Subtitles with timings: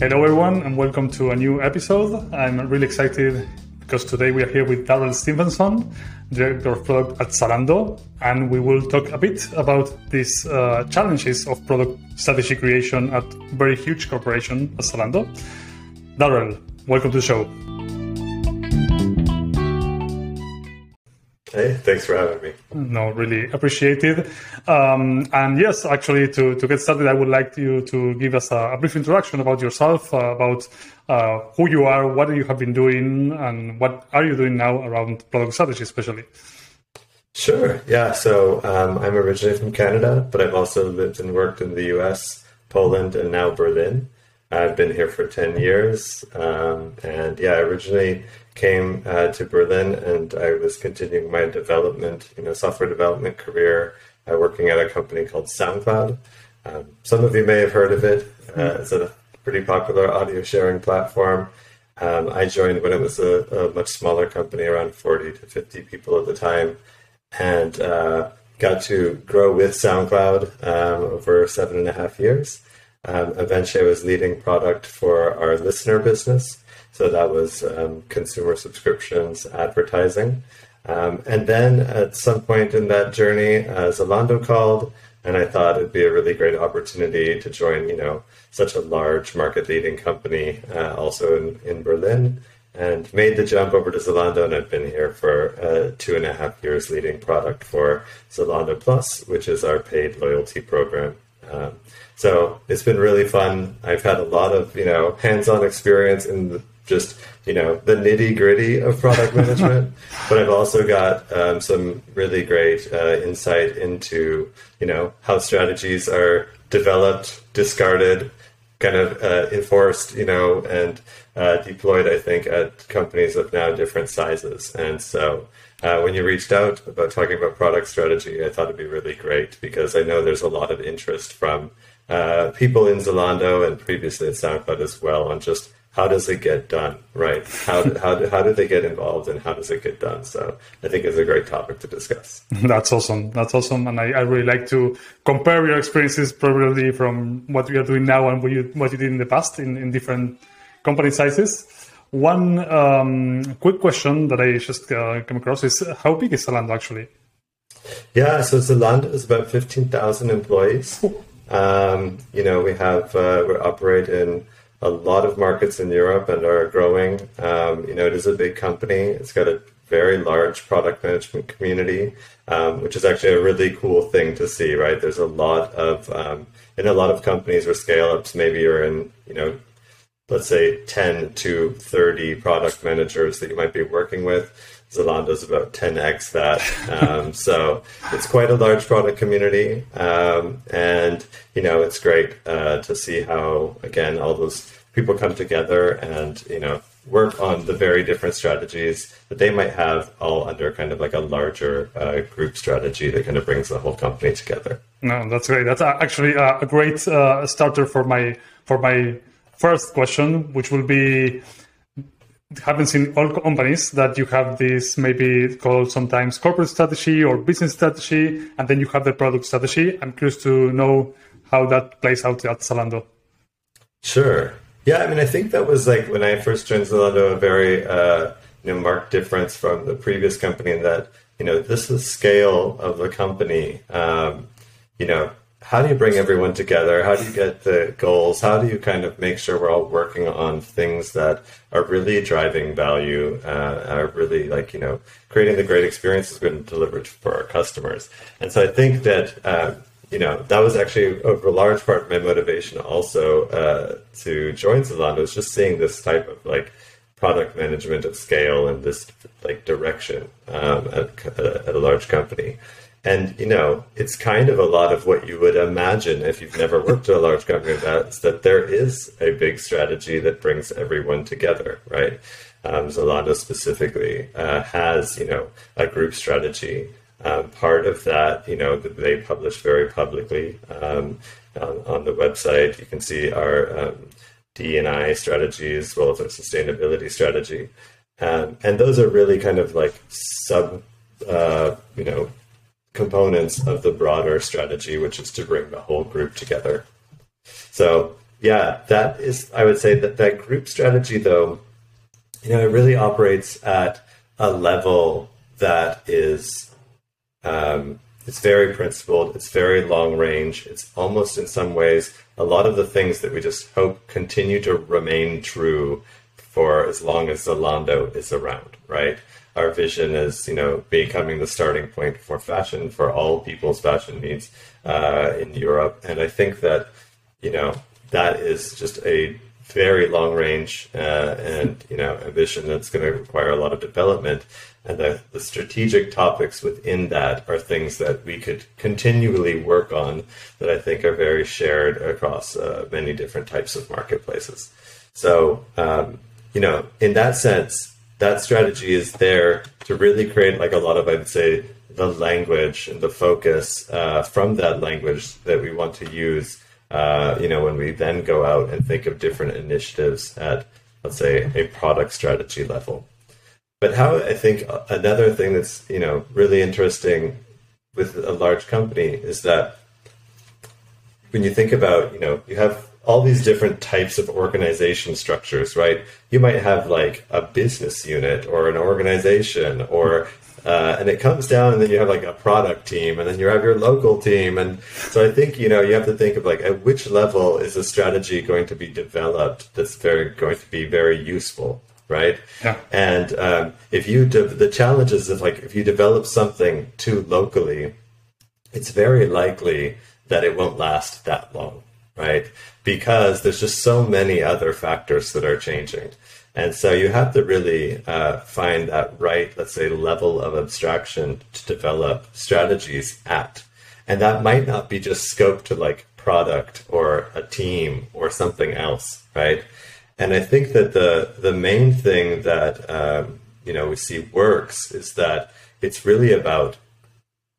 [0.00, 2.32] Hello, everyone, and welcome to a new episode.
[2.32, 3.48] I'm really excited
[3.80, 5.92] because today we are here with Darrell Stephenson,
[6.30, 11.48] Director of Product at Zalando, and we will talk a bit about these uh, challenges
[11.48, 13.24] of product strategy creation at
[13.54, 15.26] very huge corporation Zalando.
[16.16, 16.56] Darrell,
[16.86, 17.77] welcome to the show.
[21.58, 22.52] Hey, thanks for having me.
[22.72, 24.30] No, really appreciated.
[24.68, 28.52] Um, and yes, actually, to, to get started, I would like you to give us
[28.52, 30.68] a, a brief introduction about yourself, uh, about
[31.08, 34.80] uh, who you are, what you have been doing, and what are you doing now
[34.82, 36.26] around product strategy, especially.
[37.34, 37.82] Sure.
[37.88, 38.12] Yeah.
[38.12, 42.46] So um, I'm originally from Canada, but I've also lived and worked in the U.S.,
[42.68, 44.08] Poland, and now Berlin.
[44.52, 46.24] I've been here for 10 years.
[46.36, 48.24] Um, and yeah, originally
[48.58, 53.94] came uh, to Berlin and I was continuing my development, you know, software development career,
[54.28, 56.18] uh, working at a company called SoundCloud.
[56.66, 58.26] Um, some of you may have heard of it.
[58.56, 59.12] Uh, it's a
[59.44, 61.48] pretty popular audio sharing platform.
[62.00, 65.82] Um, I joined when it was a, a, much smaller company, around 40 to 50
[65.82, 66.76] people at the time,
[67.38, 72.60] and uh, got to grow with SoundCloud um, over seven and a half years.
[73.04, 76.62] Um, eventually, I was leading product for our listener business.
[76.98, 80.42] So that was um, consumer subscriptions, advertising.
[80.84, 85.76] Um, and then at some point in that journey, uh, Zalando called, and I thought
[85.76, 89.96] it'd be a really great opportunity to join, you know, such a large market leading
[89.96, 92.40] company, uh, also in, in Berlin,
[92.74, 94.44] and made the jump over to Zalando.
[94.46, 98.74] And I've been here for uh, two and a half years leading product for Zalando
[98.80, 101.14] Plus, which is our paid loyalty program.
[101.48, 101.78] Um,
[102.16, 103.76] so it's been really fun.
[103.84, 107.94] I've had a lot of you know hands-on experience in the, just you know the
[107.94, 109.92] nitty gritty of product management,
[110.28, 114.50] but I've also got um, some really great uh, insight into
[114.80, 118.30] you know how strategies are developed, discarded,
[118.78, 121.00] kind of uh, enforced, you know, and
[121.36, 122.08] uh, deployed.
[122.08, 125.46] I think at companies of now different sizes, and so.
[125.80, 129.14] Uh, when you reached out about talking about product strategy, I thought it'd be really
[129.14, 131.70] great because I know there's a lot of interest from
[132.08, 136.40] uh, people in Zalando and previously at SoundCloud as well on just how does it
[136.40, 137.44] get done, right?
[137.66, 140.24] How do, how do, how do they get involved and how does it get done?
[140.24, 142.44] So I think it's a great topic to discuss.
[142.50, 143.30] That's awesome.
[143.32, 147.80] That's awesome, and I, I really like to compare your experiences probably from what you
[147.80, 150.38] are doing now and what you what you did in the past in, in different
[150.84, 151.66] company sizes.
[152.10, 156.70] One um, quick question that I just uh, came across is how big is Zalando
[156.70, 157.08] actually?
[158.14, 161.04] Yeah, so Zalando is about fifteen thousand employees.
[161.50, 164.46] Um, you know, we have uh, we operate in
[164.80, 167.28] a lot of markets in Europe and are growing.
[167.38, 168.94] Um, you know, it is a big company.
[168.94, 172.14] It's got a very large product management community,
[172.46, 174.74] um, which is actually a really cool thing to see.
[174.74, 175.00] Right?
[175.00, 176.46] There's a lot of um,
[176.76, 178.34] in a lot of companies or scale ups.
[178.34, 179.58] Maybe you're in you know,
[180.28, 185.72] let's say 10 to 30 product managers that you might be working with Zalando's about
[185.72, 186.62] 10x that.
[186.88, 187.82] Um, so
[188.12, 189.84] it's quite a large product community.
[189.94, 195.34] Um, and, you know, it's great uh, to see how, again, all those people come
[195.34, 200.48] together and, you know, work on the very different strategies that they might have all
[200.48, 203.94] under kind of like a larger uh, group strategy that kind of brings the whole
[203.94, 204.80] company together.
[205.02, 205.64] No, that's great.
[205.64, 209.16] That's actually a great uh, starter for my for my
[209.56, 211.42] first question, which will be
[212.50, 217.36] it happens in all companies that you have this maybe called sometimes corporate strategy or
[217.36, 219.98] business strategy, and then you have the product strategy.
[220.00, 221.14] I'm curious to know
[221.50, 223.04] how that plays out at Zalando.
[224.02, 224.54] Sure.
[224.86, 227.86] Yeah, I mean, I think that was like when I first joined Zalando, a very
[227.86, 228.32] uh,
[228.64, 232.78] you know marked difference from the previous company in that you know this is scale
[232.78, 233.82] of the company.
[233.90, 234.48] Um,
[234.98, 235.30] you know,
[235.68, 237.04] how do you bring everyone together?
[237.04, 238.40] How do you get the goals?
[238.40, 241.42] How do you kind of make sure we're all working on things that
[241.72, 246.48] are really driving value, uh, are really like, you know, creating the great experiences we're
[246.48, 248.08] going to deliver for our customers?
[248.40, 249.74] And so I think that, uh,
[250.10, 254.80] you know, that was actually a large part of my motivation also uh, to join
[254.80, 256.72] Zalando is just seeing this type of like
[257.16, 259.12] product management at scale and this
[259.44, 262.56] like direction um, at, at a large company.
[263.04, 266.58] And you know, it's kind of a lot of what you would imagine if you've
[266.58, 267.74] never worked at a large company.
[267.74, 272.20] That's that there is a big strategy that brings everyone together, right?
[272.64, 276.88] Um, Zalando specifically uh, has, you know, a group strategy.
[277.24, 281.18] Um, part of that, you know, they publish very publicly um,
[281.60, 282.78] on, on, the website.
[282.78, 284.08] You can see our um,
[284.54, 287.70] D and I strategy as well as our sustainability strategy,
[288.20, 290.82] um, and those are really kind of like sub,
[291.28, 292.30] uh, you know,
[293.02, 296.76] components of the broader strategy, which is to bring the whole group together.
[297.70, 301.60] So, yeah, that is, I would say that that group strategy, though,
[302.42, 303.94] you know, it really operates at
[304.38, 306.70] a level that is,
[307.44, 312.04] um, it's very principled, it's very long range, it's almost in some ways
[312.36, 316.02] a lot of the things that we just hope continue to remain true
[316.36, 319.18] for as long as Zalando is around, right?
[319.58, 324.20] Our vision is, you know, becoming the starting point for fashion for all people's fashion
[324.20, 324.50] needs
[324.84, 326.88] uh, in Europe, and I think that,
[327.42, 327.74] you know,
[328.10, 329.38] that is just a
[329.68, 333.80] very long range uh, and you know ambition that's going to require a lot of
[333.80, 334.46] development.
[334.84, 340.22] And the, the strategic topics within that are things that we could continually work on
[340.58, 344.72] that i think are very shared across uh, many different types of marketplaces.
[345.12, 346.18] So um,
[346.54, 350.96] you know in that sense that strategy is there to really create like a lot
[350.96, 355.72] of i would say the language and the focus uh, from that language that we
[355.72, 359.56] want to use uh, you know, when we then go out and think of different
[359.56, 360.66] initiatives at,
[361.04, 363.06] let's say, a product strategy level.
[363.80, 367.36] But how I think another thing that's, you know, really interesting
[367.94, 369.78] with a large company is that
[371.30, 375.74] when you think about, you know, you have all these different types of organization structures,
[375.74, 376.02] right?
[376.30, 380.28] You might have like a business unit or an organization or
[380.66, 383.38] uh, and it comes down, and then you have like a product team, and then
[383.38, 386.36] you have your local team, and so I think you know you have to think
[386.36, 390.58] of like at which level is a strategy going to be developed that's very going
[390.58, 392.38] to be very useful, right?
[392.62, 392.76] Yeah.
[392.92, 397.94] And um, if you de- the challenges of like if you develop something too locally,
[398.72, 399.96] it's very likely
[400.26, 401.82] that it won't last that long,
[402.18, 402.50] right?
[402.84, 406.10] Because there's just so many other factors that are changing.
[406.54, 411.40] And so you have to really uh, find that right, let's say, level of abstraction
[411.52, 413.62] to develop strategies at.
[414.08, 418.72] And that might not be just scoped to like product or a team or something
[418.72, 419.62] else, right?
[420.18, 424.90] And I think that the the main thing that um, you know we see works
[424.90, 426.76] is that it's really about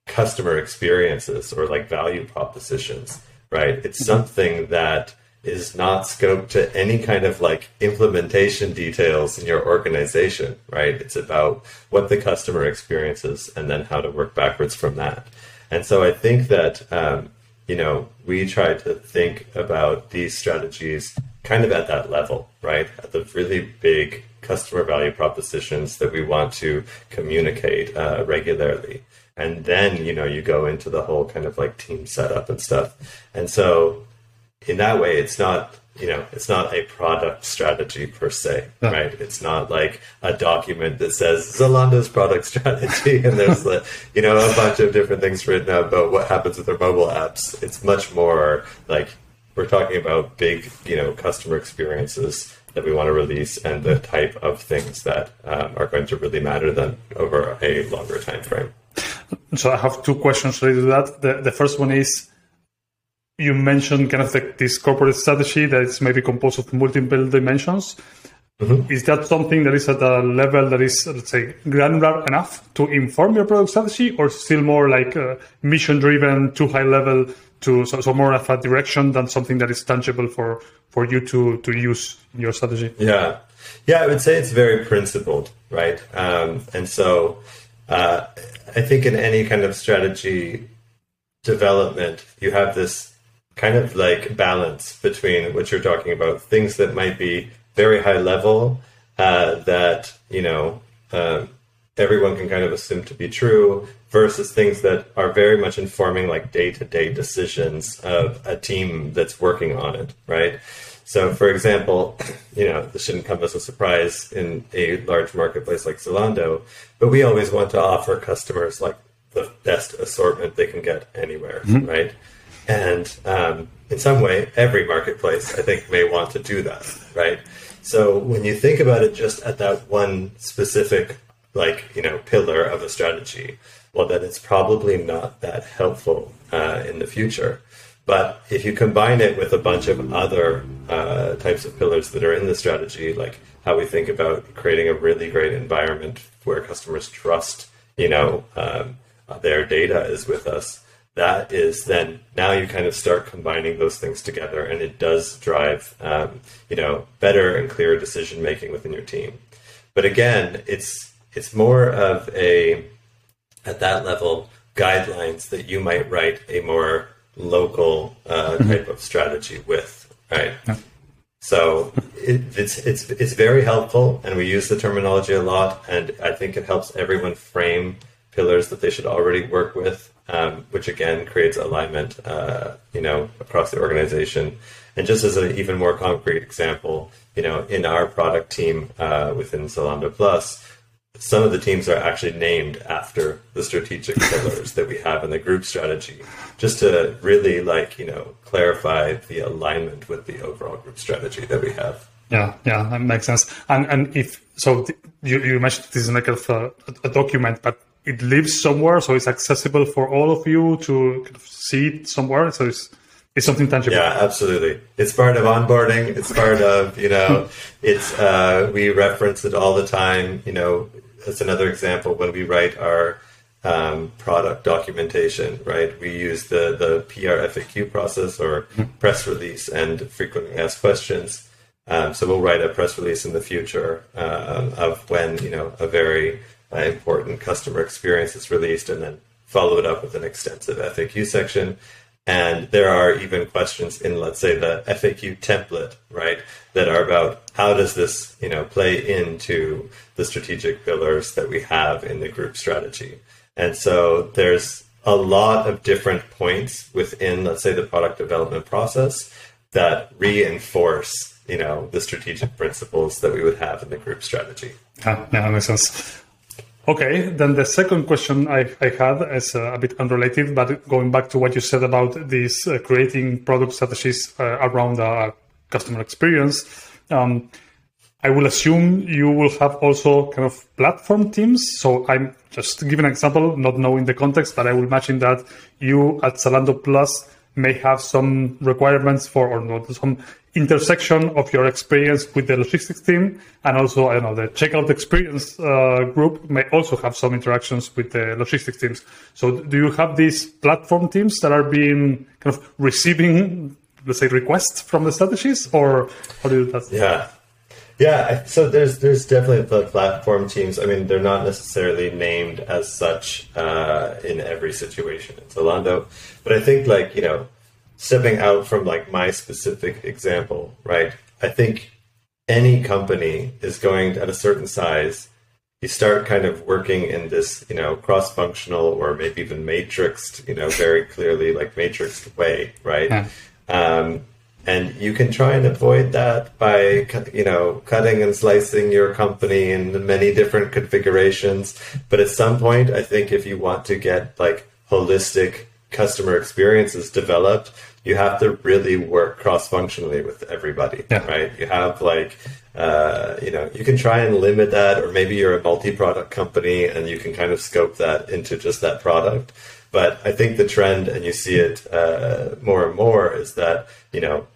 [0.07, 3.21] customer experiences or like value propositions,
[3.51, 3.75] right?
[3.85, 9.65] It's something that is not scoped to any kind of like implementation details in your
[9.65, 10.95] organization, right?
[10.95, 15.27] It's about what the customer experiences and then how to work backwards from that.
[15.71, 17.29] And so I think that, um,
[17.67, 22.87] you know, we try to think about these strategies kind of at that level, right?
[22.97, 29.03] At the really big customer value propositions that we want to communicate uh, regularly.
[29.39, 32.61] And then, you know, you go into the whole kind of like team setup and
[32.61, 33.23] stuff.
[33.33, 34.05] And so
[34.67, 39.13] in that way, it's not you know it's not a product strategy per se, right?
[39.13, 44.37] It's not like a document that says Zalando's product strategy and there's the you know
[44.37, 47.61] a bunch of different things written about what happens with their mobile apps.
[47.63, 49.09] It's much more like
[49.55, 53.99] we're talking about big you know customer experiences that we want to release and the
[53.99, 58.43] type of things that um, are going to really matter then over a longer time
[58.43, 58.73] frame.
[59.55, 61.21] So I have two questions related to that.
[61.21, 62.29] The, the first one is
[63.37, 67.95] you mentioned kind of the, this corporate strategy that is maybe composed of multiple dimensions.
[68.59, 68.91] Mm-hmm.
[68.91, 72.87] Is that something that is at a level that is, let's say, granular enough to
[72.87, 77.25] inform your product strategy, or still more like uh, mission driven, too high level,
[77.61, 81.25] to so, so, more of a direction than something that is tangible for for you
[81.27, 82.93] to to use in your strategy?
[82.99, 83.37] Yeah,
[83.87, 86.01] yeah, I would say it's very principled, right?
[86.13, 87.37] Um, and so
[87.89, 88.27] uh,
[88.75, 90.69] I think in any kind of strategy
[91.43, 93.13] development, you have this
[93.55, 98.19] kind of like balance between what you're talking about, things that might be very high
[98.19, 98.79] level
[99.17, 100.81] uh, that you know
[101.11, 101.45] uh,
[101.97, 106.27] everyone can kind of assume to be true, versus things that are very much informing
[106.27, 110.59] like day to day decisions of a team that's working on it, right?
[111.09, 112.15] So, for example,
[112.55, 116.61] you know, this shouldn't come as a surprise in a large marketplace like Zalando,
[116.99, 118.95] but we always want to offer customers like
[119.31, 121.87] the best assortment they can get anywhere, mm-hmm.
[121.87, 122.13] right?
[122.67, 126.85] And um, in some way, every marketplace, I think, may want to do that,
[127.15, 127.39] right?
[127.81, 131.17] So when you think about it just at that one specific,
[131.55, 133.57] like, you know, pillar of a strategy,
[133.93, 137.63] well, then it's probably not that helpful uh, in the future.
[138.09, 142.23] But if you combine it with a bunch of other uh, types of pillars that
[142.23, 146.59] are in the strategy, like how we think about creating a really great environment where
[146.59, 148.97] customers trust, you know, um,
[149.43, 153.99] their data is with us, that is then now you kind of start combining those
[153.99, 158.91] things together and it does drive um, you know better and clearer decision making within
[158.91, 159.37] your team.
[159.93, 162.85] But again it's it's more of a
[163.67, 168.69] at that level guidelines that you might write a more local uh, mm-hmm.
[168.69, 169.99] type of strategy with
[170.31, 170.53] right?
[170.67, 170.77] Yeah.
[171.41, 176.13] So it, it's it's it's very helpful, and we use the terminology a lot, and
[176.21, 177.97] I think it helps everyone frame
[178.31, 183.29] pillars that they should already work with, um, which again creates alignment, uh, you know,
[183.39, 184.57] across the organization.
[184.95, 189.33] And just as an even more concrete example, you know, in our product team uh,
[189.35, 190.61] within Zalando Plus,
[191.19, 195.29] some of the teams are actually named after the strategic pillars that we have in
[195.29, 196.19] the group strategy,
[196.57, 201.61] just to really like you know clarify the alignment with the overall group strategy that
[201.61, 202.07] we have.
[202.31, 203.53] Yeah, yeah, that makes sense.
[203.67, 204.87] And and if so,
[205.21, 206.71] you, you mentioned this is like a,
[207.03, 211.35] a document, but it lives somewhere, so it's accessible for all of you to kind
[211.35, 212.49] of see it somewhere.
[212.51, 212.89] So it's
[213.35, 213.95] it's something tangible.
[213.95, 214.81] Yeah, absolutely.
[214.97, 216.15] It's part of onboarding.
[216.17, 217.49] It's part of you know,
[217.81, 220.41] it's uh, we reference it all the time.
[220.45, 220.89] You know,
[221.27, 223.19] as another example when we write our
[223.63, 225.99] um, product documentation, right?
[225.99, 228.67] We use the the PR FAQ process or
[228.99, 231.49] press release and frequently asked questions.
[231.87, 235.73] Um, so we'll write a press release in the future uh, of when you know
[235.79, 236.39] a very
[236.71, 241.25] uh, important customer experience is released, and then follow it up with an extensive FAQ
[241.25, 241.77] section.
[242.29, 246.37] And there are even questions in, let's say, the FAQ template, right,
[246.73, 251.61] that are about how does this, you know, play into the strategic pillars that we
[251.61, 253.17] have in the group strategy.
[253.57, 259.33] And so there's a lot of different points within, let's say, the product development process
[259.71, 264.73] that reinforce, you know, the strategic principles that we would have in the group strategy.
[264.99, 266.23] Yeah, that makes sense.
[266.89, 271.11] Okay, then the second question I, I had is uh, a bit unrelated, but going
[271.11, 275.29] back to what you said about these uh, creating product strategies uh, around uh,
[275.69, 276.65] customer experience,
[277.11, 277.51] um,
[278.23, 281.77] I will assume you will have also kind of platform teams.
[281.77, 285.45] So I'm just give an example, not knowing the context, but I will imagine that
[285.77, 290.17] you at Zalando Plus may have some requirements for or not some
[290.55, 294.89] intersection of your experience with the logistics team and also I don't know the checkout
[294.89, 299.03] experience uh, group may also have some interactions with the logistics teams.
[299.35, 303.75] So do you have these platform teams that are being kind of receiving
[304.05, 306.09] let's say requests from the strategies or
[306.41, 306.91] how do you do that?
[306.91, 307.27] Yeah.
[307.99, 310.79] Yeah, so there's there's definitely the platform teams.
[310.79, 316.05] I mean, they're not necessarily named as such uh, in every situation in Zalando,
[316.45, 317.47] but I think like you know
[317.97, 321.11] stepping out from like my specific example, right?
[321.41, 321.91] I think
[322.47, 325.27] any company is going at a certain size.
[325.81, 330.55] You start kind of working in this, you know, cross-functional or maybe even matrixed, you
[330.55, 333.09] know, very clearly like matrixed way, right?
[333.09, 333.27] Yeah.
[333.67, 334.25] Um,
[334.65, 339.71] and you can try and avoid that by, you know, cutting and slicing your company
[339.71, 341.79] in many different configurations.
[342.09, 347.09] But at some point, I think if you want to get like holistic customer experiences
[347.09, 347.71] developed,
[348.03, 351.25] you have to really work cross functionally with everybody, yeah.
[351.25, 351.51] right?
[351.59, 352.37] You have like,
[352.75, 356.31] uh, you know, you can try and limit that, or maybe you're a multi product
[356.31, 359.51] company and you can kind of scope that into just that product.
[359.91, 363.87] But I think the trend, and you see it uh, more and more, is that,
[364.11, 364.47] you know,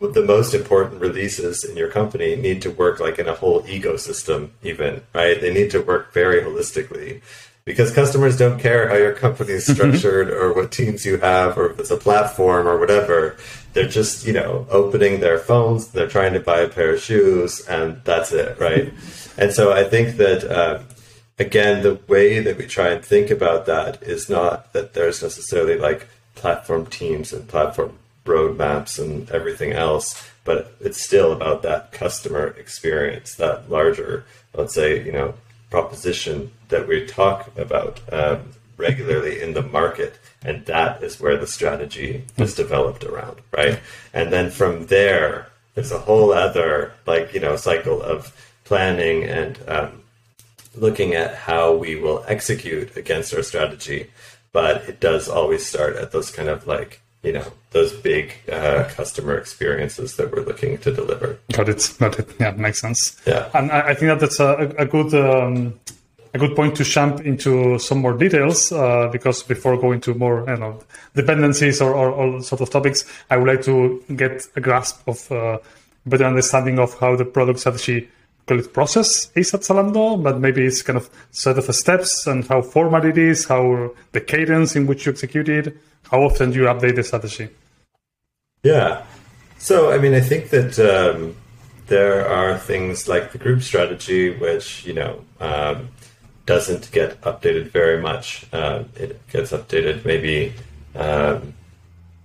[0.00, 4.50] the most important releases in your company need to work like in a whole ecosystem,
[4.62, 5.40] even, right?
[5.40, 7.20] They need to work very holistically
[7.64, 9.74] because customers don't care how your company is mm-hmm.
[9.74, 13.36] structured or what teams you have or if it's a platform or whatever.
[13.72, 17.60] They're just, you know, opening their phones, they're trying to buy a pair of shoes,
[17.68, 18.92] and that's it, right?
[19.38, 20.80] and so I think that, uh,
[21.42, 25.76] again, the way that we try and think about that is not that there's necessarily
[25.76, 32.46] like platform teams and platform roadmaps and everything else, but it's still about that customer
[32.58, 35.34] experience, that larger, let's say, you know,
[35.70, 40.18] proposition that we talk about um, regularly in the market.
[40.44, 43.80] And that is where the strategy is developed around, right?
[44.12, 48.32] And then from there, there's a whole other, like, you know, cycle of
[48.64, 50.01] planning and um,
[50.74, 54.10] looking at how we will execute against our strategy.
[54.52, 58.88] But it does always start at those kind of like you know those big uh,
[58.90, 61.38] customer experiences that we're looking to deliver.
[61.52, 61.94] Got it.
[61.98, 62.28] Got it.
[62.38, 63.20] Yeah, makes sense.
[63.26, 65.78] Yeah, and I, think that that's a, a good um,
[66.34, 70.44] a good point to jump into some more details uh, because before going to more
[70.48, 70.80] you know
[71.14, 75.30] dependencies or, or, or, sort of topics, I would like to get a grasp of
[75.30, 75.58] uh,
[76.06, 78.08] better understanding of how the product strategy
[78.58, 82.62] it process is at Zalando, but maybe it's kind of set of steps and how
[82.62, 85.76] format it is, how the cadence in which you execute it
[86.12, 87.48] how often you update the strategy?
[88.62, 89.04] Yeah.
[89.58, 91.34] So, I mean, I think that um,
[91.86, 95.88] there are things like the group strategy, which, you know, um,
[96.44, 98.44] doesn't get updated very much.
[98.52, 100.52] Uh, it gets updated maybe,
[100.94, 101.54] um,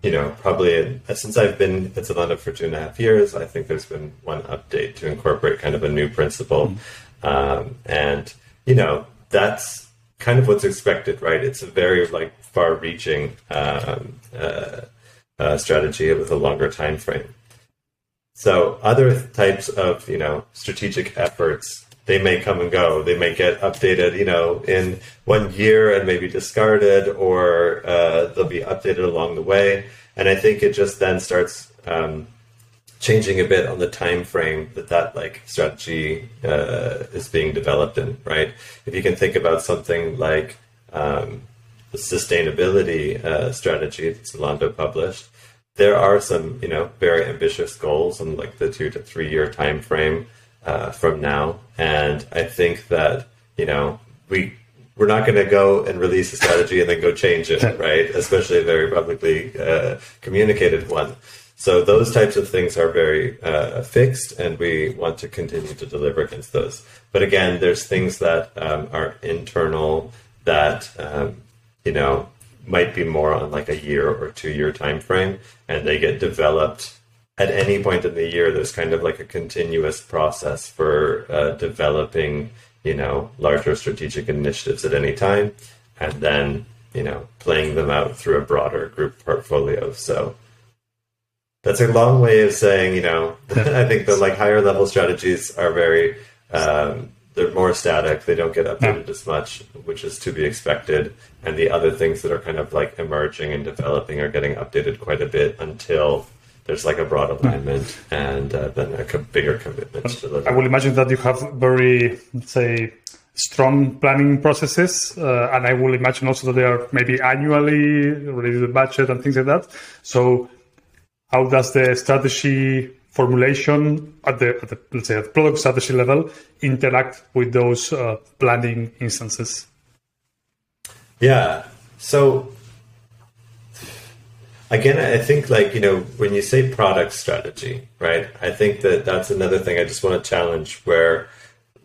[0.07, 3.43] you know, probably since I've been at Zalando for two and a half years, I
[3.43, 6.67] think there's been one update to incorporate kind of a new principle.
[6.67, 7.27] Mm-hmm.
[7.27, 8.33] Um, and,
[8.65, 11.43] you know, that's kind of what's expected, right?
[11.43, 14.81] It's a very like far reaching um, uh,
[15.39, 17.35] uh, strategy with a longer time frame.
[18.33, 23.03] So other types of, you know, strategic efforts they may come and go.
[23.03, 28.47] They may get updated, you know, in one year and maybe discarded, or uh, they'll
[28.47, 29.85] be updated along the way.
[30.15, 32.27] And I think it just then starts um,
[32.99, 37.97] changing a bit on the time frame that that like strategy uh, is being developed
[37.97, 38.17] in.
[38.23, 38.53] Right?
[38.85, 40.57] If you can think about something like
[40.93, 41.41] um,
[41.91, 45.27] the sustainability uh, strategy that Zalando published,
[45.75, 49.51] there are some, you know, very ambitious goals in like the two to three year
[49.51, 50.27] time frame
[50.67, 51.59] uh, from now.
[51.77, 54.53] And I think that you know we
[54.97, 58.09] we're not going to go and release a strategy and then go change it, right?
[58.11, 61.15] Especially a very publicly uh, communicated one.
[61.55, 65.85] So those types of things are very uh, fixed, and we want to continue to
[65.85, 66.85] deliver against those.
[67.11, 70.11] But again, there's things that um, are internal
[70.43, 71.37] that um,
[71.83, 72.29] you know
[72.67, 76.19] might be more on like a year or two year time frame, and they get
[76.19, 76.96] developed
[77.37, 81.51] at any point in the year, there's kind of like a continuous process for uh,
[81.51, 82.49] developing,
[82.83, 85.53] you know, larger strategic initiatives at any time,
[85.99, 89.91] and then you know playing them out through a broader group portfolio.
[89.93, 90.35] So
[91.63, 95.55] that's a long way of saying, you know, I think the like higher level strategies
[95.57, 96.17] are very
[96.51, 98.25] um, they're more static.
[98.25, 101.13] They don't get updated as much, which is to be expected.
[101.43, 104.99] And the other things that are kind of like emerging and developing are getting updated
[104.99, 106.25] quite a bit until
[106.67, 110.49] there's like a broad alignment and uh, then a co- bigger commitment to deliver.
[110.49, 112.93] I will imagine that you have very, let's say,
[113.33, 118.59] strong planning processes, uh, and I will imagine also that they are maybe annually related
[118.61, 119.67] to the budget and things like that.
[120.03, 120.49] So,
[121.29, 126.29] how does the strategy formulation at the, at the let's say at product strategy level
[126.61, 129.67] interact with those uh, planning instances?
[131.19, 131.65] Yeah.
[131.97, 132.53] So
[134.69, 138.27] again, I think like, you know, when you say product strategy, right?
[138.41, 141.29] I think that that's another thing I just want to challenge where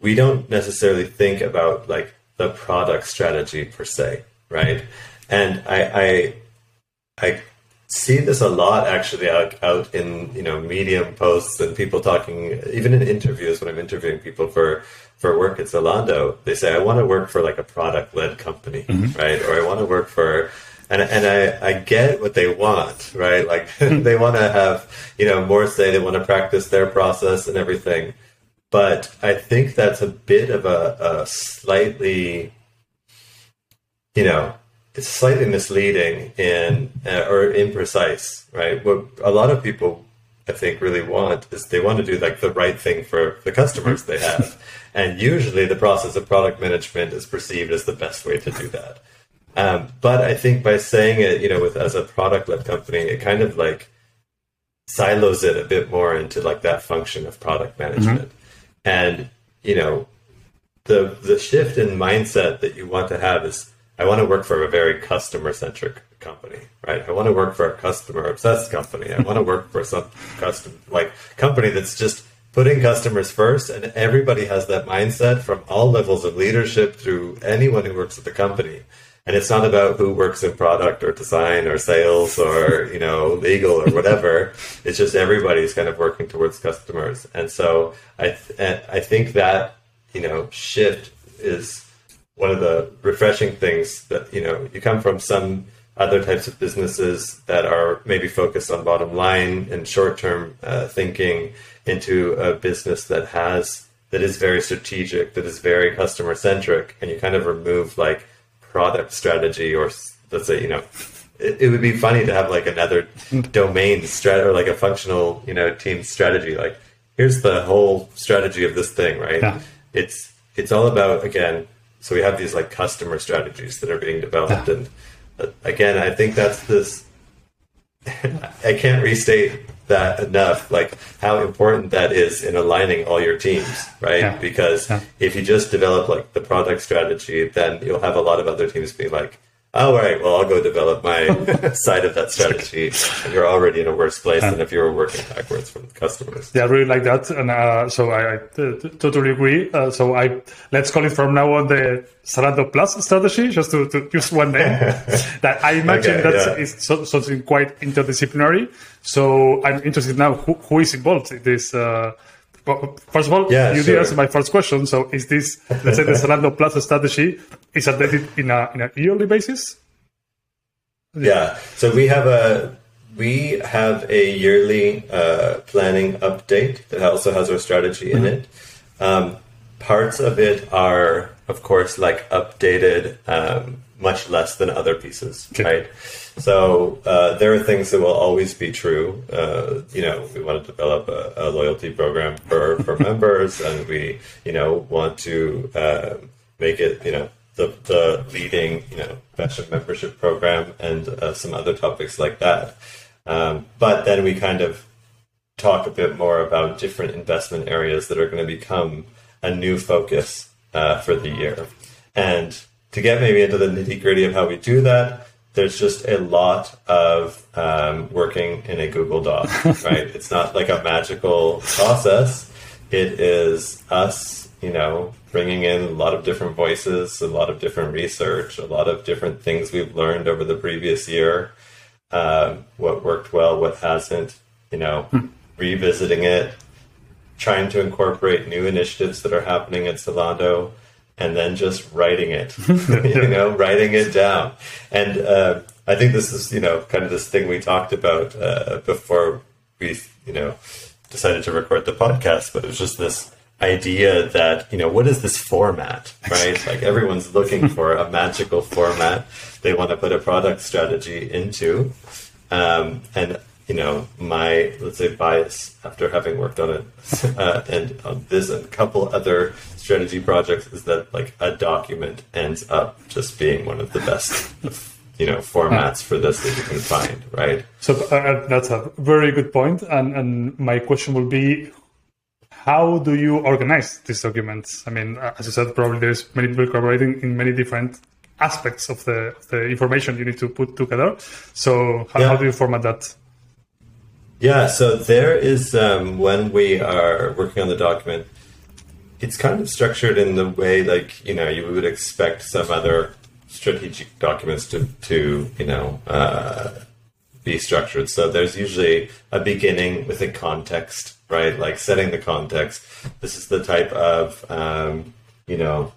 [0.01, 4.85] we don't necessarily think about like the product strategy per se, right?
[5.29, 6.35] And I, I,
[7.19, 7.43] I
[7.93, 12.59] see this a lot actually out, out in you know medium posts and people talking
[12.73, 14.83] even in interviews when i'm interviewing people for
[15.19, 18.39] for work at zalando they say i want to work for like a product led
[18.39, 19.13] company mm-hmm.
[19.19, 20.51] right or i want to work for
[20.93, 23.47] and and I, I get what they want, right?
[23.47, 27.49] Like they want to have you know more say, they want to practice their process
[27.49, 28.13] and everything.
[28.71, 32.53] But I think that's a bit of a, a slightly,
[34.15, 34.55] you know,
[34.95, 38.85] it's slightly misleading in uh, or imprecise, right?
[38.85, 40.05] What a lot of people
[40.49, 43.53] I think really want is they want to do like the right thing for the
[43.53, 44.63] customers they have.
[44.95, 48.69] and usually the process of product management is perceived as the best way to do
[48.69, 49.03] that.
[49.57, 52.99] Um, but I think by saying it, you know, with as a product led company,
[52.99, 53.91] it kind of like
[54.87, 58.29] silos it a bit more into like that function of product management.
[58.29, 58.37] Mm-hmm.
[58.85, 59.31] And,
[59.63, 60.09] you know,
[60.85, 64.45] the the shift in mindset that you want to have is I want to work
[64.45, 67.07] for a very customer centric company, right?
[67.07, 69.13] I want to work for a customer obsessed company.
[69.13, 70.07] I want to work for some
[70.39, 75.91] custom like company that's just putting customers first and everybody has that mindset from all
[75.91, 78.83] levels of leadership through anyone who works at the company
[79.27, 83.35] and it's not about who works in product or design or sales or you know
[83.35, 84.53] legal or whatever.
[84.85, 87.27] It's just everybody's kind of working towards customers.
[87.35, 89.77] And so i th- i think that
[90.13, 91.87] you know shift is
[92.35, 96.59] one of the refreshing things that you know you come from some other types of
[96.59, 101.53] businesses that are maybe focused on bottom line and short term uh, thinking
[101.87, 107.11] into a business that has that is very strategic that is very customer centric and
[107.11, 108.27] you kind of remove like
[108.73, 109.91] product strategy or
[110.31, 110.83] let's say you know
[111.39, 113.03] it, would be funny to have like another
[113.53, 116.77] domain strat or like a functional you know team strategy like
[117.17, 119.61] here's the whole strategy of this thing right yeah.
[119.93, 121.67] it's it's all about again
[122.01, 124.75] so we have these like customer strategies that are being developed yeah.
[124.75, 124.89] and
[125.39, 127.05] uh, again i think that's this
[128.65, 133.87] i can't restate that enough, like how important that is in aligning all your teams,
[134.01, 134.21] right?
[134.21, 134.37] Yeah.
[134.39, 135.01] Because yeah.
[135.19, 138.69] if you just develop like the product strategy, then you'll have a lot of other
[138.69, 139.39] teams be like,
[139.75, 141.27] oh, right, well, I'll go develop my
[141.75, 142.93] side of that strategy.
[143.33, 146.51] You're already in a worse place than if you were working backwards from customers.
[146.55, 147.31] Yeah, I really like that.
[147.31, 149.71] And uh, so I, I t- totally agree.
[149.73, 153.89] Uh, so I let's call it from now on the Zalando Plus strategy, just to,
[153.89, 154.79] to use one name.
[155.41, 156.57] that I imagine Okay, that's yeah.
[156.57, 158.73] is so, something quite interdisciplinary.
[159.03, 161.75] So I'm interested now who, who is involved in this.
[161.75, 162.13] Uh,
[162.67, 163.95] well, First of all, Yeah, you sure.
[163.95, 164.87] did answer my first question.
[164.87, 167.39] So, is this, let's say, the Zalando Plus strategy
[167.75, 169.77] is updated in a in a yearly basis?
[171.17, 171.59] Yeah.
[171.77, 172.77] So we have a
[173.17, 178.49] we have a yearly uh, planning update that also has our strategy in it.
[179.01, 179.37] Um,
[179.79, 185.87] parts of it are, of course, like updated um, much less than other pieces, right?
[186.39, 189.23] So uh, there are things that will always be true.
[189.33, 193.87] Uh, you know, we want to develop a, a loyalty program for, for members, and
[193.87, 196.15] we, you know, want to uh,
[196.59, 201.55] make it, you know, the, the leading, you know, fashion membership program and uh, some
[201.55, 202.77] other topics like that.
[203.27, 204.85] Um, but then we kind of
[205.59, 209.05] talk a bit more about different investment areas that are going to become
[209.43, 211.67] a new focus uh, for the year.
[212.15, 212.59] And
[212.93, 216.19] to get maybe into the nitty gritty of how we do that, there's just a
[216.19, 220.07] lot of um, working in a Google Doc, right?
[220.15, 222.51] it's not like a magical process.
[222.91, 227.61] It is us, you know, bringing in a lot of different voices, a lot of
[227.61, 231.53] different research, a lot of different things we've learned over the previous year
[232.13, 234.39] um, what worked well, what hasn't,
[234.71, 235.07] you know,
[235.57, 236.55] revisiting it,
[237.39, 240.73] trying to incorporate new initiatives that are happening at Zalando,
[241.19, 244.53] and then just writing it, you know, writing it down.
[244.91, 248.35] And uh, I think this is, you know, kind of this thing we talked about
[248.37, 249.43] uh, before
[249.79, 250.55] we, you know,
[251.11, 255.07] decided to record the podcast, but it was just this idea that, you know, what
[255.07, 256.67] is this format, right?
[256.67, 259.27] like everyone's looking for a magical format
[259.63, 261.93] they want to put a product strategy into.
[262.51, 263.39] Um, and,
[263.73, 266.85] you know, my, let's say, bias after having worked on it
[267.39, 272.23] uh, and on this and a couple other strategy projects is that, like, a document
[272.35, 274.55] ends up just being one of the best,
[275.19, 277.65] you know, formats for this that you can find, right?
[277.81, 279.81] So uh, that's a very good point.
[279.81, 281.71] And, and my question will be,
[282.51, 284.85] how do you organize these documents?
[284.87, 287.99] I mean, uh, as you said, probably there's many people collaborating in many different
[288.39, 291.17] aspects of the, of the information you need to put together.
[291.55, 292.29] So how, Yeah.
[292.29, 293.15] how do you format that?
[294.43, 298.27] Yeah, so there is um, when we are working on the document,
[299.21, 303.15] it's kind of structured in the way like you know you would expect some other
[303.47, 306.73] strategic documents to to you know uh,
[307.45, 308.11] be structured.
[308.11, 311.57] So there's usually a beginning with a context, right?
[311.57, 312.85] Like setting the context.
[313.21, 315.15] This is the type of um,
[315.47, 315.93] you know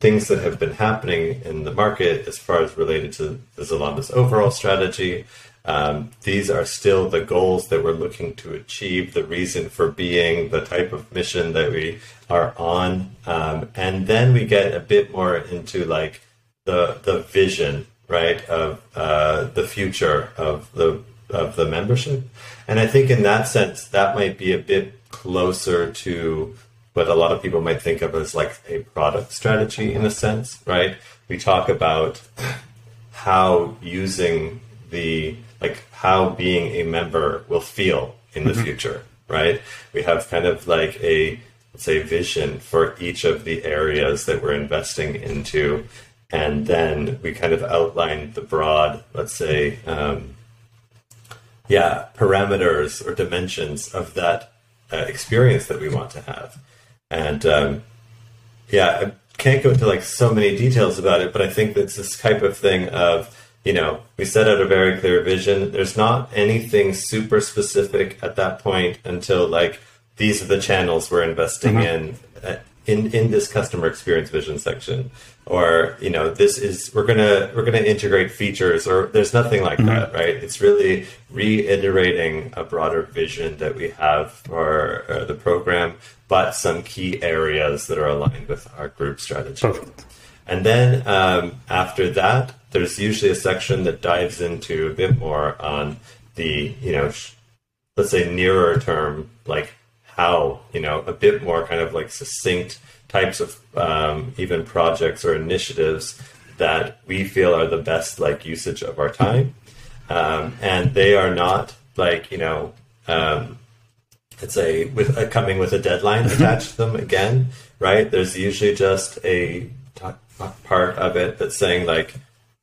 [0.00, 4.10] things that have been happening in the market as far as related to the Zalando's
[4.10, 5.26] overall strategy.
[5.66, 10.50] Um, these are still the goals that we're looking to achieve, the reason for being,
[10.50, 15.12] the type of mission that we are on, um, and then we get a bit
[15.12, 16.20] more into like
[16.64, 22.22] the the vision, right, of uh, the future of the of the membership.
[22.68, 26.56] And I think in that sense, that might be a bit closer to
[26.92, 30.10] what a lot of people might think of as like a product strategy in a
[30.10, 30.96] sense, right?
[31.28, 32.20] We talk about
[33.12, 39.60] how using the like how being a member will feel in the future, right?
[39.92, 41.40] We have kind of like a
[41.72, 45.84] let's say vision for each of the areas that we're investing into,
[46.30, 50.36] and then we kind of outline the broad, let's say, um,
[51.68, 54.52] yeah, parameters or dimensions of that
[54.92, 56.58] uh, experience that we want to have,
[57.10, 57.82] and um,
[58.68, 61.96] yeah, I can't go into like so many details about it, but I think that's
[61.96, 65.72] this type of thing of you know we set out a very clear vision.
[65.72, 69.80] There's not anything super specific at that point until like
[70.16, 75.10] these are the channels we're investing in uh, in in this customer experience vision section,
[75.46, 79.78] or you know this is we're gonna we're gonna integrate features, or there's nothing like
[79.78, 80.36] that, right?
[80.36, 85.94] It's really reiterating a broader vision that we have for uh, the program,
[86.28, 89.60] but some key areas that are aligned with our group strategy.
[89.62, 90.04] Perfect.
[90.46, 95.60] And then um, after that, there's usually a section that dives into a bit more
[95.62, 95.98] on
[96.34, 97.34] the, you know, sh-
[97.96, 102.78] let's say nearer term, like how, you know, a bit more kind of like succinct
[103.08, 106.20] types of um, even projects or initiatives
[106.58, 109.54] that we feel are the best like usage of our time.
[110.08, 112.72] Um, and they are not like, you know,
[113.06, 113.58] um,
[114.40, 118.10] it's a with a, coming with a deadline attached to them again, right?
[118.10, 119.70] There's usually just a
[120.64, 122.14] part of it that's saying like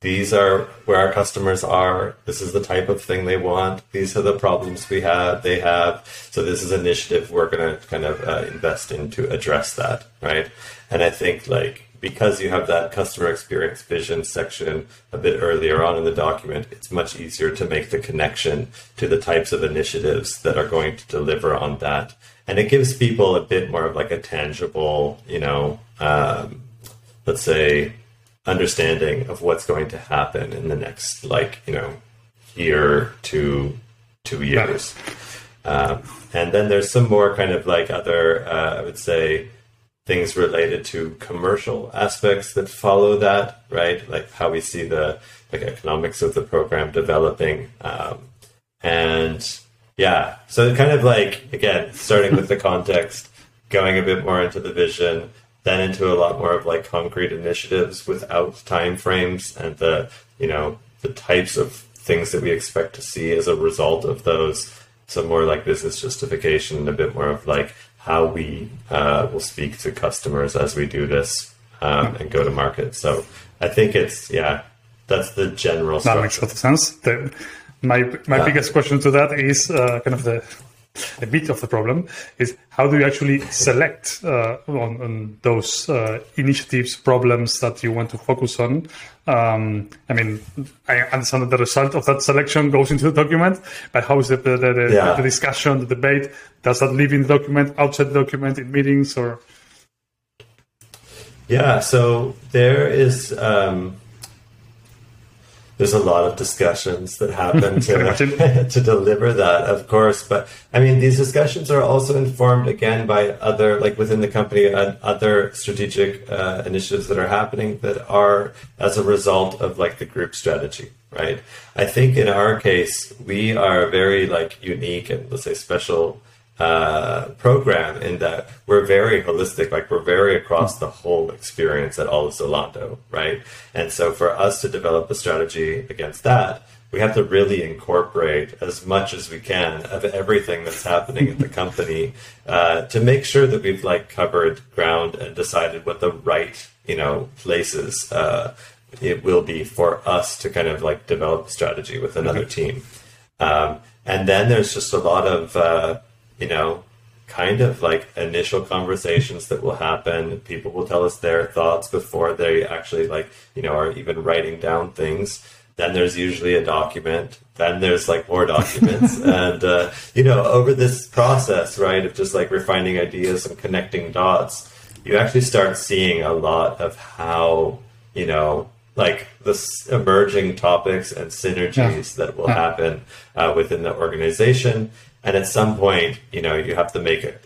[0.02, 2.16] these are where our customers are.
[2.24, 3.82] This is the type of thing they want.
[3.92, 5.42] These are the problems we have.
[5.42, 6.06] They have.
[6.30, 9.74] So this is an initiative we're going to kind of uh, invest in to address
[9.76, 10.50] that, right?
[10.90, 15.84] And I think like because you have that customer experience vision section a bit earlier
[15.84, 19.62] on in the document, it's much easier to make the connection to the types of
[19.62, 22.16] initiatives that are going to deliver on that.
[22.48, 26.62] And it gives people a bit more of like a tangible, you know, um,
[27.26, 27.94] let's say,
[28.46, 31.94] understanding of what's going to happen in the next, like, you know,
[32.54, 33.78] year to
[34.24, 34.94] two years.
[35.64, 39.48] Um, and then there's some more kind of like other, uh, I would say,
[40.06, 44.08] things related to commercial aspects that follow that, right?
[44.08, 45.20] Like how we see the
[45.52, 48.18] like economics of the program developing, um,
[48.80, 49.60] and
[49.96, 53.28] yeah, so kind of like again starting with the context,
[53.68, 55.30] going a bit more into the vision,
[55.64, 60.48] then into a lot more of like concrete initiatives without time frames and the you
[60.48, 64.78] know the types of things that we expect to see as a result of those.
[65.06, 69.40] So more like business justification and a bit more of like how we uh, will
[69.40, 72.94] speak to customers as we do this um, and go to market.
[72.94, 73.24] So
[73.60, 74.62] I think it's yeah,
[75.06, 76.00] that's the general.
[76.00, 76.90] That makes a lot of sense.
[76.96, 77.32] The,
[77.82, 78.44] my my yeah.
[78.44, 80.44] biggest question to that is uh, kind of the
[81.20, 82.06] a bit of the problem
[82.38, 87.92] is how do you actually select uh, on, on, those uh, initiatives, problems that you
[87.92, 88.86] want to focus on?
[89.26, 90.40] Um, I mean,
[90.88, 93.60] I understand that the result of that selection goes into the document,
[93.92, 95.14] but how is the, the, the, yeah.
[95.14, 96.30] the discussion, the debate?
[96.62, 99.40] Does that live in the document, outside the document, in meetings, or?
[101.48, 103.36] Yeah, so there is.
[103.36, 103.96] Um,
[105.82, 110.22] there's a lot of discussions that happen to, to deliver that, of course.
[110.22, 114.72] But I mean, these discussions are also informed again by other, like within the company,
[114.72, 119.98] uh, other strategic uh, initiatives that are happening that are as a result of like
[119.98, 121.40] the group strategy, right?
[121.74, 126.22] I think in our case, we are very like unique and let's say special
[126.58, 132.06] uh, program in that we're very holistic, like we're very across the whole experience at
[132.06, 133.42] all of Zalando, right?
[133.74, 136.62] And so for us to develop a strategy against that,
[136.92, 141.38] we have to really incorporate as much as we can of everything that's happening in
[141.38, 142.12] the company
[142.46, 146.96] uh, to make sure that we've like covered ground and decided what the right you
[146.96, 148.54] know places uh,
[149.00, 152.82] it will be for us to kind of like develop strategy with another team.
[153.40, 156.00] Um, and then there's just a lot of uh,
[156.42, 156.82] you know,
[157.28, 160.40] kind of like initial conversations that will happen.
[160.40, 164.58] People will tell us their thoughts before they actually like, you know, are even writing
[164.58, 165.46] down things.
[165.76, 167.38] Then there's usually a document.
[167.54, 169.20] Then there's like more documents.
[169.20, 174.10] and, uh, you know, over this process, right, of just like refining ideas and connecting
[174.10, 174.68] dots,
[175.04, 177.78] you actually start seeing a lot of how,
[178.14, 179.56] you know, like the
[179.92, 182.26] emerging topics and synergies yeah.
[182.26, 182.54] that will yeah.
[182.54, 183.00] happen
[183.36, 184.90] uh, within the organization
[185.24, 187.44] and at some point, you know, you have to make it.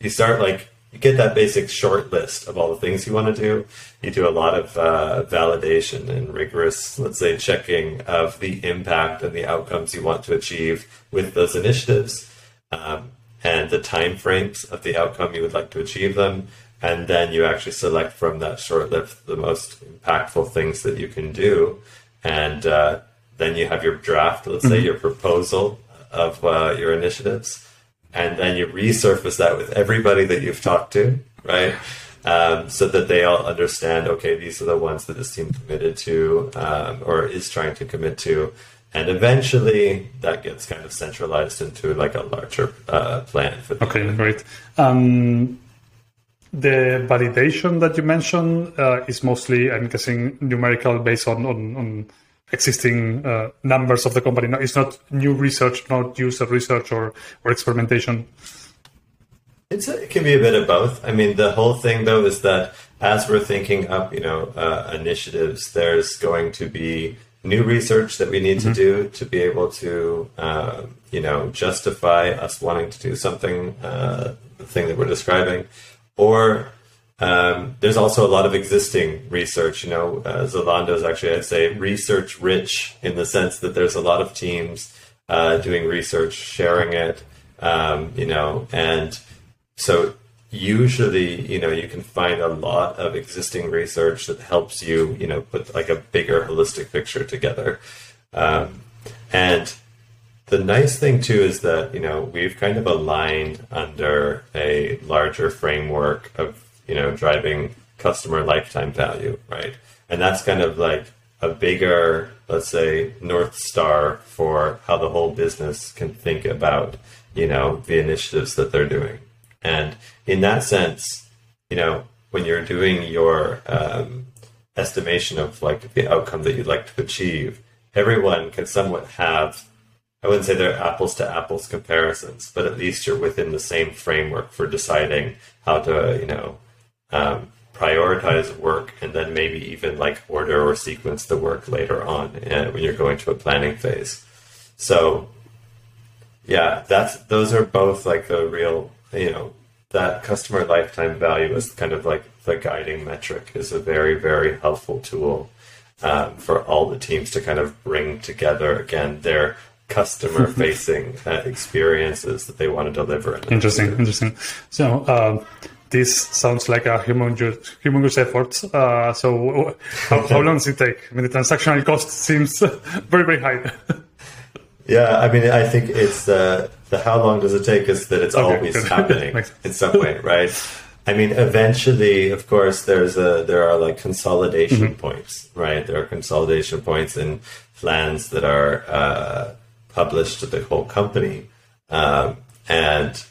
[0.00, 3.34] You start like you get that basic short list of all the things you want
[3.34, 3.66] to do.
[4.02, 9.22] You do a lot of uh, validation and rigorous, let's say, checking of the impact
[9.22, 12.30] and the outcomes you want to achieve with those initiatives,
[12.72, 16.48] um, and the time frames of the outcome you would like to achieve them.
[16.82, 21.08] And then you actually select from that short list the most impactful things that you
[21.08, 21.80] can do,
[22.22, 23.00] and uh,
[23.38, 24.46] then you have your draft.
[24.46, 24.74] Let's mm-hmm.
[24.74, 25.78] say your proposal
[26.12, 27.66] of uh, your initiatives,
[28.12, 31.74] and then you resurface that with everybody that you've talked to, right?
[32.24, 35.96] Um, so that they all understand, okay, these are the ones that this team committed
[35.98, 38.52] to um, or is trying to commit to.
[38.94, 43.84] And eventually that gets kind of centralized into like a larger uh, plan for the
[43.86, 44.44] Okay, great.
[44.78, 45.58] Um,
[46.52, 52.06] the validation that you mentioned uh, is mostly, I'm guessing, numerical based on, on, on
[52.52, 54.48] existing uh, numbers of the company.
[54.48, 58.26] No, it's not new research, not user research or, or experimentation.
[59.70, 61.04] It's a, it can be a bit of both.
[61.04, 64.92] I mean, the whole thing though is that as we're thinking up, you know, uh,
[64.94, 68.72] initiatives, there's going to be new research that we need mm-hmm.
[68.72, 73.74] to do to be able to, uh, you know, justify us wanting to do something,
[73.82, 75.66] uh, the thing that we're describing,
[76.16, 76.68] or
[77.22, 79.84] um, there's also a lot of existing research.
[79.84, 83.94] You know, uh, Zalando is actually, I'd say, research rich in the sense that there's
[83.94, 84.92] a lot of teams
[85.28, 87.22] uh, doing research, sharing it.
[87.60, 89.16] Um, you know, and
[89.76, 90.14] so
[90.50, 95.28] usually, you know, you can find a lot of existing research that helps you, you
[95.28, 97.78] know, put like a bigger holistic picture together.
[98.32, 98.80] Um,
[99.32, 99.72] and
[100.46, 105.50] the nice thing too is that you know we've kind of aligned under a larger
[105.50, 109.74] framework of you know, driving customer lifetime value, right?
[110.10, 111.06] And that's kind of like
[111.40, 116.98] a bigger, let's say, north star for how the whole business can think about,
[117.34, 119.20] you know, the initiatives that they're doing.
[119.62, 121.30] And in that sense,
[121.70, 124.26] you know, when you're doing your um,
[124.76, 127.62] estimation of like the outcome that you'd like to achieve,
[127.94, 129.66] everyone can somewhat have
[130.24, 133.90] I wouldn't say they're apples to apples comparisons, but at least you're within the same
[133.90, 136.58] framework for deciding how to, you know,
[137.12, 142.36] um, prioritize work and then maybe even like order or sequence the work later on
[142.50, 144.24] uh, when you're going to a planning phase.
[144.76, 145.28] So,
[146.46, 149.54] yeah, that's those are both like the real, you know,
[149.90, 154.58] that customer lifetime value is kind of like the guiding metric is a very very
[154.60, 155.50] helpful tool
[156.02, 159.56] um, for all the teams to kind of bring together again their
[159.88, 163.36] customer facing uh, experiences that they want to deliver.
[163.36, 164.36] In interesting, interesting.
[164.70, 165.44] So, uh,
[165.92, 168.64] this sounds like a humongous, humongous effort.
[168.74, 169.76] Uh, so,
[170.08, 170.98] how, how, long does it take?
[171.10, 172.58] I mean, the transactional cost seems
[173.08, 173.70] very, very high.
[174.86, 178.22] yeah, I mean, I think it's uh, the how long does it take is that
[178.22, 178.88] it's okay, always good.
[178.88, 180.50] happening in some way, right?
[181.06, 185.00] I mean, eventually, of course, there's a there are like consolidation mm-hmm.
[185.00, 185.86] points, right?
[185.86, 187.40] There are consolidation points in
[187.76, 189.54] plans that are uh,
[189.90, 191.48] published to the whole company.
[191.90, 193.22] Um, and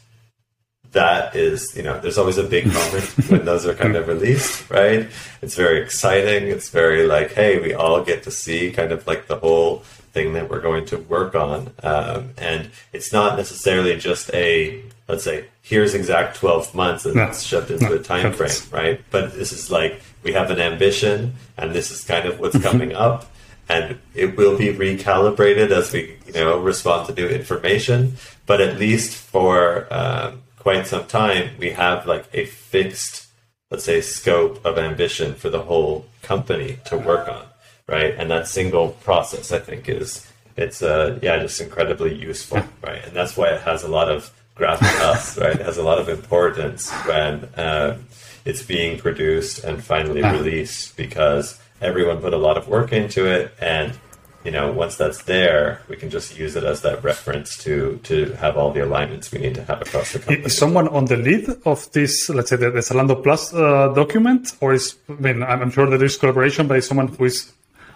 [0.92, 4.70] that is, you know, there's always a big moment when those are kind of released,
[4.70, 5.08] right?
[5.40, 6.48] It's very exciting.
[6.48, 9.78] It's very like, hey, we all get to see kind of like the whole
[10.12, 11.72] thing that we're going to work on.
[11.82, 17.24] Um, and it's not necessarily just a, let's say, here's exact 12 months and no.
[17.24, 17.94] it's shoved into no.
[17.94, 19.00] a time frame, right?
[19.10, 22.94] But this is like, we have an ambition and this is kind of what's coming
[22.94, 23.26] up
[23.68, 28.16] and it will be recalibrated as we you know respond to new information.
[28.44, 33.26] But at least for um, quite some time, we have like a fixed,
[33.70, 37.44] let's say, scope of ambition for the whole company to work on,
[37.88, 38.14] right?
[38.16, 43.04] And that single process, I think, is it's uh, yeah, just incredibly useful, right?
[43.04, 45.56] And that's why it has a lot of gravitas, right?
[45.56, 48.06] It has a lot of importance when um,
[48.44, 53.52] it's being produced and finally released because everyone put a lot of work into it
[53.60, 53.98] and
[54.44, 58.32] you know once that's there we can just use it as that reference to to
[58.34, 60.44] have all the alignments we need to have across the company.
[60.44, 64.52] Is someone on the lead of this let's say the, the zalando plus uh, document?
[64.60, 67.52] Or is i mean i'm sure that there's collaboration but is someone who is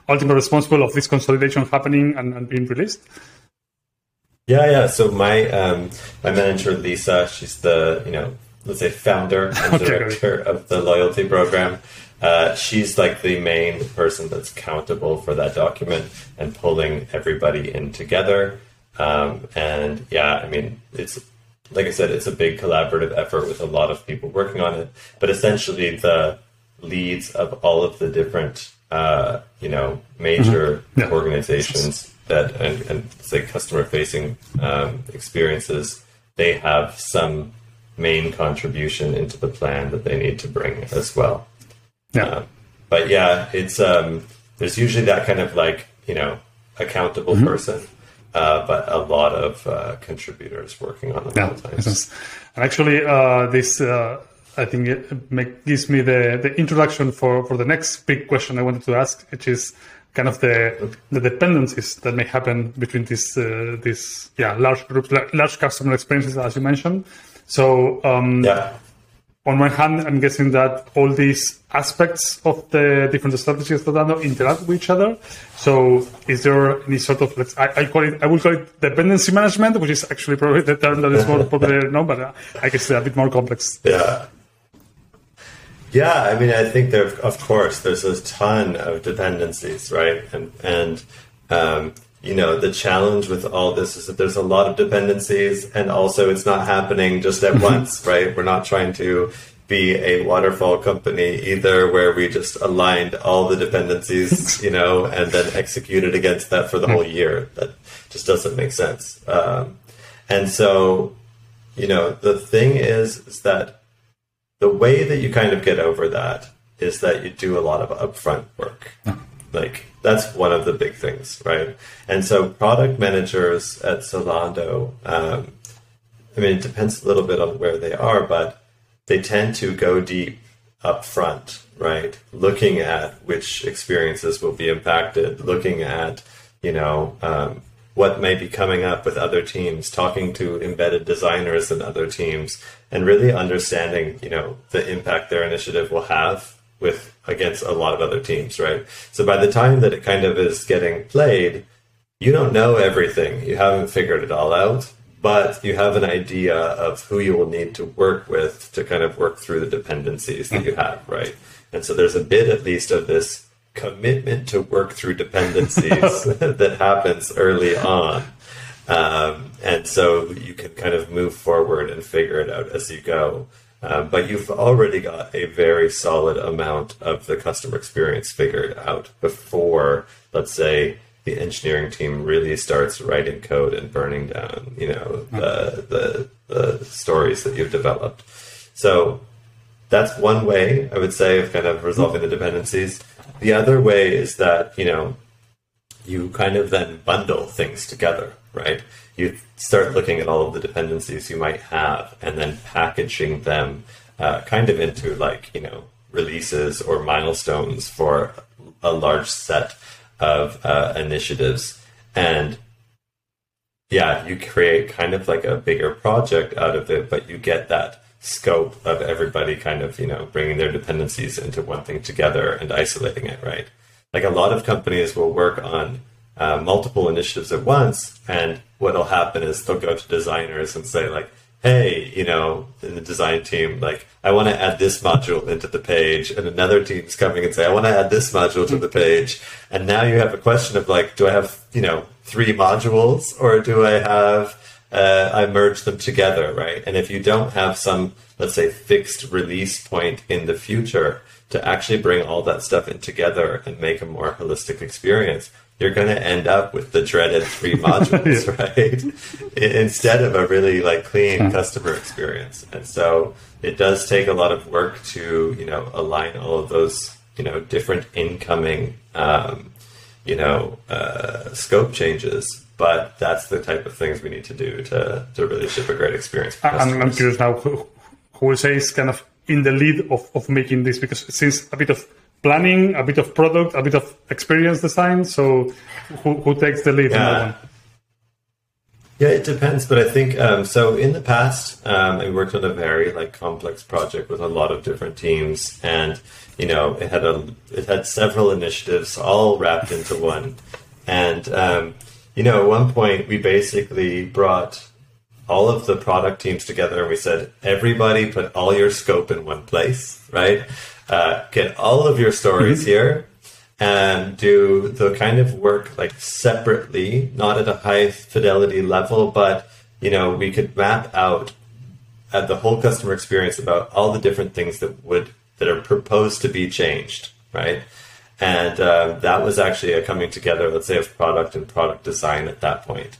[0.09, 3.01] ultimately responsible of this consolidation happening and, and being released?
[4.47, 4.87] Yeah yeah.
[4.87, 5.91] So my um
[6.23, 10.81] my manager lisa she's the you know let's say founder and okay, director of the
[10.81, 11.79] loyalty program
[12.23, 17.93] uh, she's like the main person that's accountable for that document and pulling everybody in
[17.93, 18.59] together.
[18.99, 21.19] Um, and yeah, I mean, it's
[21.71, 24.75] like I said, it's a big collaborative effort with a lot of people working on
[24.75, 24.93] it.
[25.19, 26.39] But essentially, the
[26.81, 31.01] leads of all of the different, uh, you know, major mm-hmm.
[31.01, 31.11] yeah.
[31.11, 36.05] organizations that and, and say customer facing um, experiences,
[36.37, 37.53] they have some
[37.99, 41.47] main contribution into the plan that they need to bring as well.
[42.17, 42.25] Yeah.
[42.25, 42.45] Uh,
[42.89, 44.25] but yeah, it's um,
[44.59, 46.39] there's usually that kind of like you know
[46.79, 47.47] accountable mm-hmm.
[47.47, 47.83] person,
[48.35, 51.53] uh, but a lot of uh, contributors working on the yeah.
[52.55, 54.21] And actually, uh, this uh,
[54.57, 58.59] I think it make, gives me the, the introduction for, for the next big question
[58.59, 59.75] I wanted to ask, which is
[60.15, 65.11] kind of the the dependencies that may happen between these uh, these yeah large groups,
[65.35, 67.05] large customer experiences, as you mentioned.
[67.47, 68.79] So um, yeah
[69.47, 74.21] on one hand, I'm guessing that all these aspects of the different strategies that Zalando
[74.23, 75.17] interact with each other.
[75.57, 78.81] So, is there any sort of let's I, I, call it I will call it
[78.81, 82.33] dependency management, which is actually probably the term that is more popular now, but uh,
[82.61, 83.79] I guess it's a bit more complex.
[83.85, 84.27] Yeah.
[85.93, 90.25] Yeah, I mean, I think there, of course, there's a ton of dependencies, right?
[90.33, 91.05] And and
[91.51, 95.71] um, you know, the challenge with all this is that there's a lot of dependencies
[95.73, 98.37] and also it's not happening just at once, right?
[98.37, 99.33] We're not trying to
[99.69, 105.33] be a waterfall company either where we just aligned all the dependencies, you know, and
[105.33, 107.51] then executed against that for the whole year.
[107.55, 107.71] That
[108.11, 109.21] just doesn't make sense.
[109.29, 109.79] Um,
[110.29, 111.15] and so,
[111.77, 113.83] you know, the thing is, is that
[114.61, 116.49] the way that you kind of get over that
[116.79, 118.93] is that you do a lot of upfront work.
[119.53, 121.77] Like that's one of the big things, right?
[122.09, 125.53] And so product managers at Zalando, um,
[126.37, 128.63] I mean, it depends a little bit on where they are, but
[129.07, 130.39] they tend to go deep
[130.83, 132.19] up front, right?
[132.33, 136.23] Looking at which experiences will be impacted, looking at,
[136.63, 137.63] you know, um,
[137.95, 142.63] what may be coming up with other teams, talking to embedded designers and other teams,
[142.91, 147.95] and really understanding, you know, the impact their initiative will have with against a lot
[147.95, 148.87] of other teams, right?
[149.13, 151.65] So by the time that it kind of is getting played,
[152.21, 153.47] you don't know everything.
[153.47, 157.49] You haven't figured it all out, but you have an idea of who you will
[157.49, 161.35] need to work with to kind of work through the dependencies that you have, right?
[161.73, 166.77] And so there's a bit at least of this commitment to work through dependencies that
[166.79, 168.23] happens early on.
[168.89, 173.01] Um, and so you can kind of move forward and figure it out as you
[173.01, 173.49] go.
[173.83, 179.11] Um, but you've already got a very solid amount of the customer experience figured out
[179.21, 185.27] before, let's say, the engineering team really starts writing code and burning down, you know,
[185.33, 188.23] the, the, the stories that you've developed.
[188.75, 189.21] So
[189.89, 193.03] that's one way I would say of kind of resolving the dependencies.
[193.41, 195.17] The other way is that, you know,
[196.05, 198.83] you kind of then bundle things together, right?
[199.17, 203.85] You start looking at all of the dependencies you might have and then packaging them
[204.19, 208.33] uh, kind of into like, you know, releases or milestones for
[208.83, 209.75] a large set
[210.21, 211.83] of uh, initiatives.
[212.15, 212.59] And
[213.91, 217.69] yeah, you create kind of like a bigger project out of it, but you get
[217.69, 222.53] that scope of everybody kind of, you know, bringing their dependencies into one thing together
[222.53, 223.67] and isolating it, right?
[224.13, 226.01] Like a lot of companies will work on
[226.37, 231.09] uh, multiple initiatives at once, and what'll happen is they'll go to designers and say,
[231.09, 231.31] like,
[231.63, 235.67] hey, you know, in the design team, like, I want to add this module into
[235.67, 238.79] the page, and another team's coming and say, I want to add this module to
[238.79, 242.07] the page, and now you have a question of like, do I have, you know,
[242.25, 244.57] three modules, or do I have
[244.93, 246.83] uh, I merge them together, right?
[246.87, 251.67] And if you don't have some, let's say, fixed release point in the future to
[251.67, 256.09] actually bring all that stuff in together and make a more holistic experience, you're going
[256.09, 259.57] to end up with the dreaded three modules, right?
[259.57, 262.65] Instead of a really like clean customer experience.
[262.73, 266.69] And so it does take a lot of work to, you know, align all of
[266.69, 269.73] those, you know, different incoming, um,
[270.25, 274.83] you know, uh, scope changes but that's the type of things we need to do
[274.83, 276.59] to, to really ship a great experience.
[276.63, 277.87] I'm, I'm curious now who,
[278.35, 281.91] who is kind of in the lead of, of making this because since a bit
[281.91, 282.07] of
[282.47, 285.25] planning, a bit of product, a bit of experience design.
[285.25, 285.73] So
[286.23, 287.19] who, who takes the lead yeah.
[287.19, 287.69] on that one?
[289.19, 290.95] Yeah, it depends, but I think um, so.
[290.95, 294.71] In the past, um, I worked on a very like complex project with a lot
[294.71, 296.21] of different teams, and
[296.59, 300.57] you know, it had a it had several initiatives all wrapped into one,
[301.07, 301.95] and um,
[302.35, 304.87] you know, at one point we basically brought
[305.49, 309.45] all of the product teams together and we said, everybody put all your scope in
[309.45, 310.65] one place, right?
[311.09, 312.89] Uh, get all of your stories mm-hmm.
[312.89, 313.27] here
[313.79, 319.69] and do the kind of work like separately, not at a high fidelity level, but
[320.01, 321.53] you know, we could map out
[322.33, 326.43] at the whole customer experience about all the different things that would that are proposed
[326.43, 327.83] to be changed, right?
[328.39, 332.49] And uh, that was actually a coming together, let's say, of product and product design
[332.49, 333.17] at that point.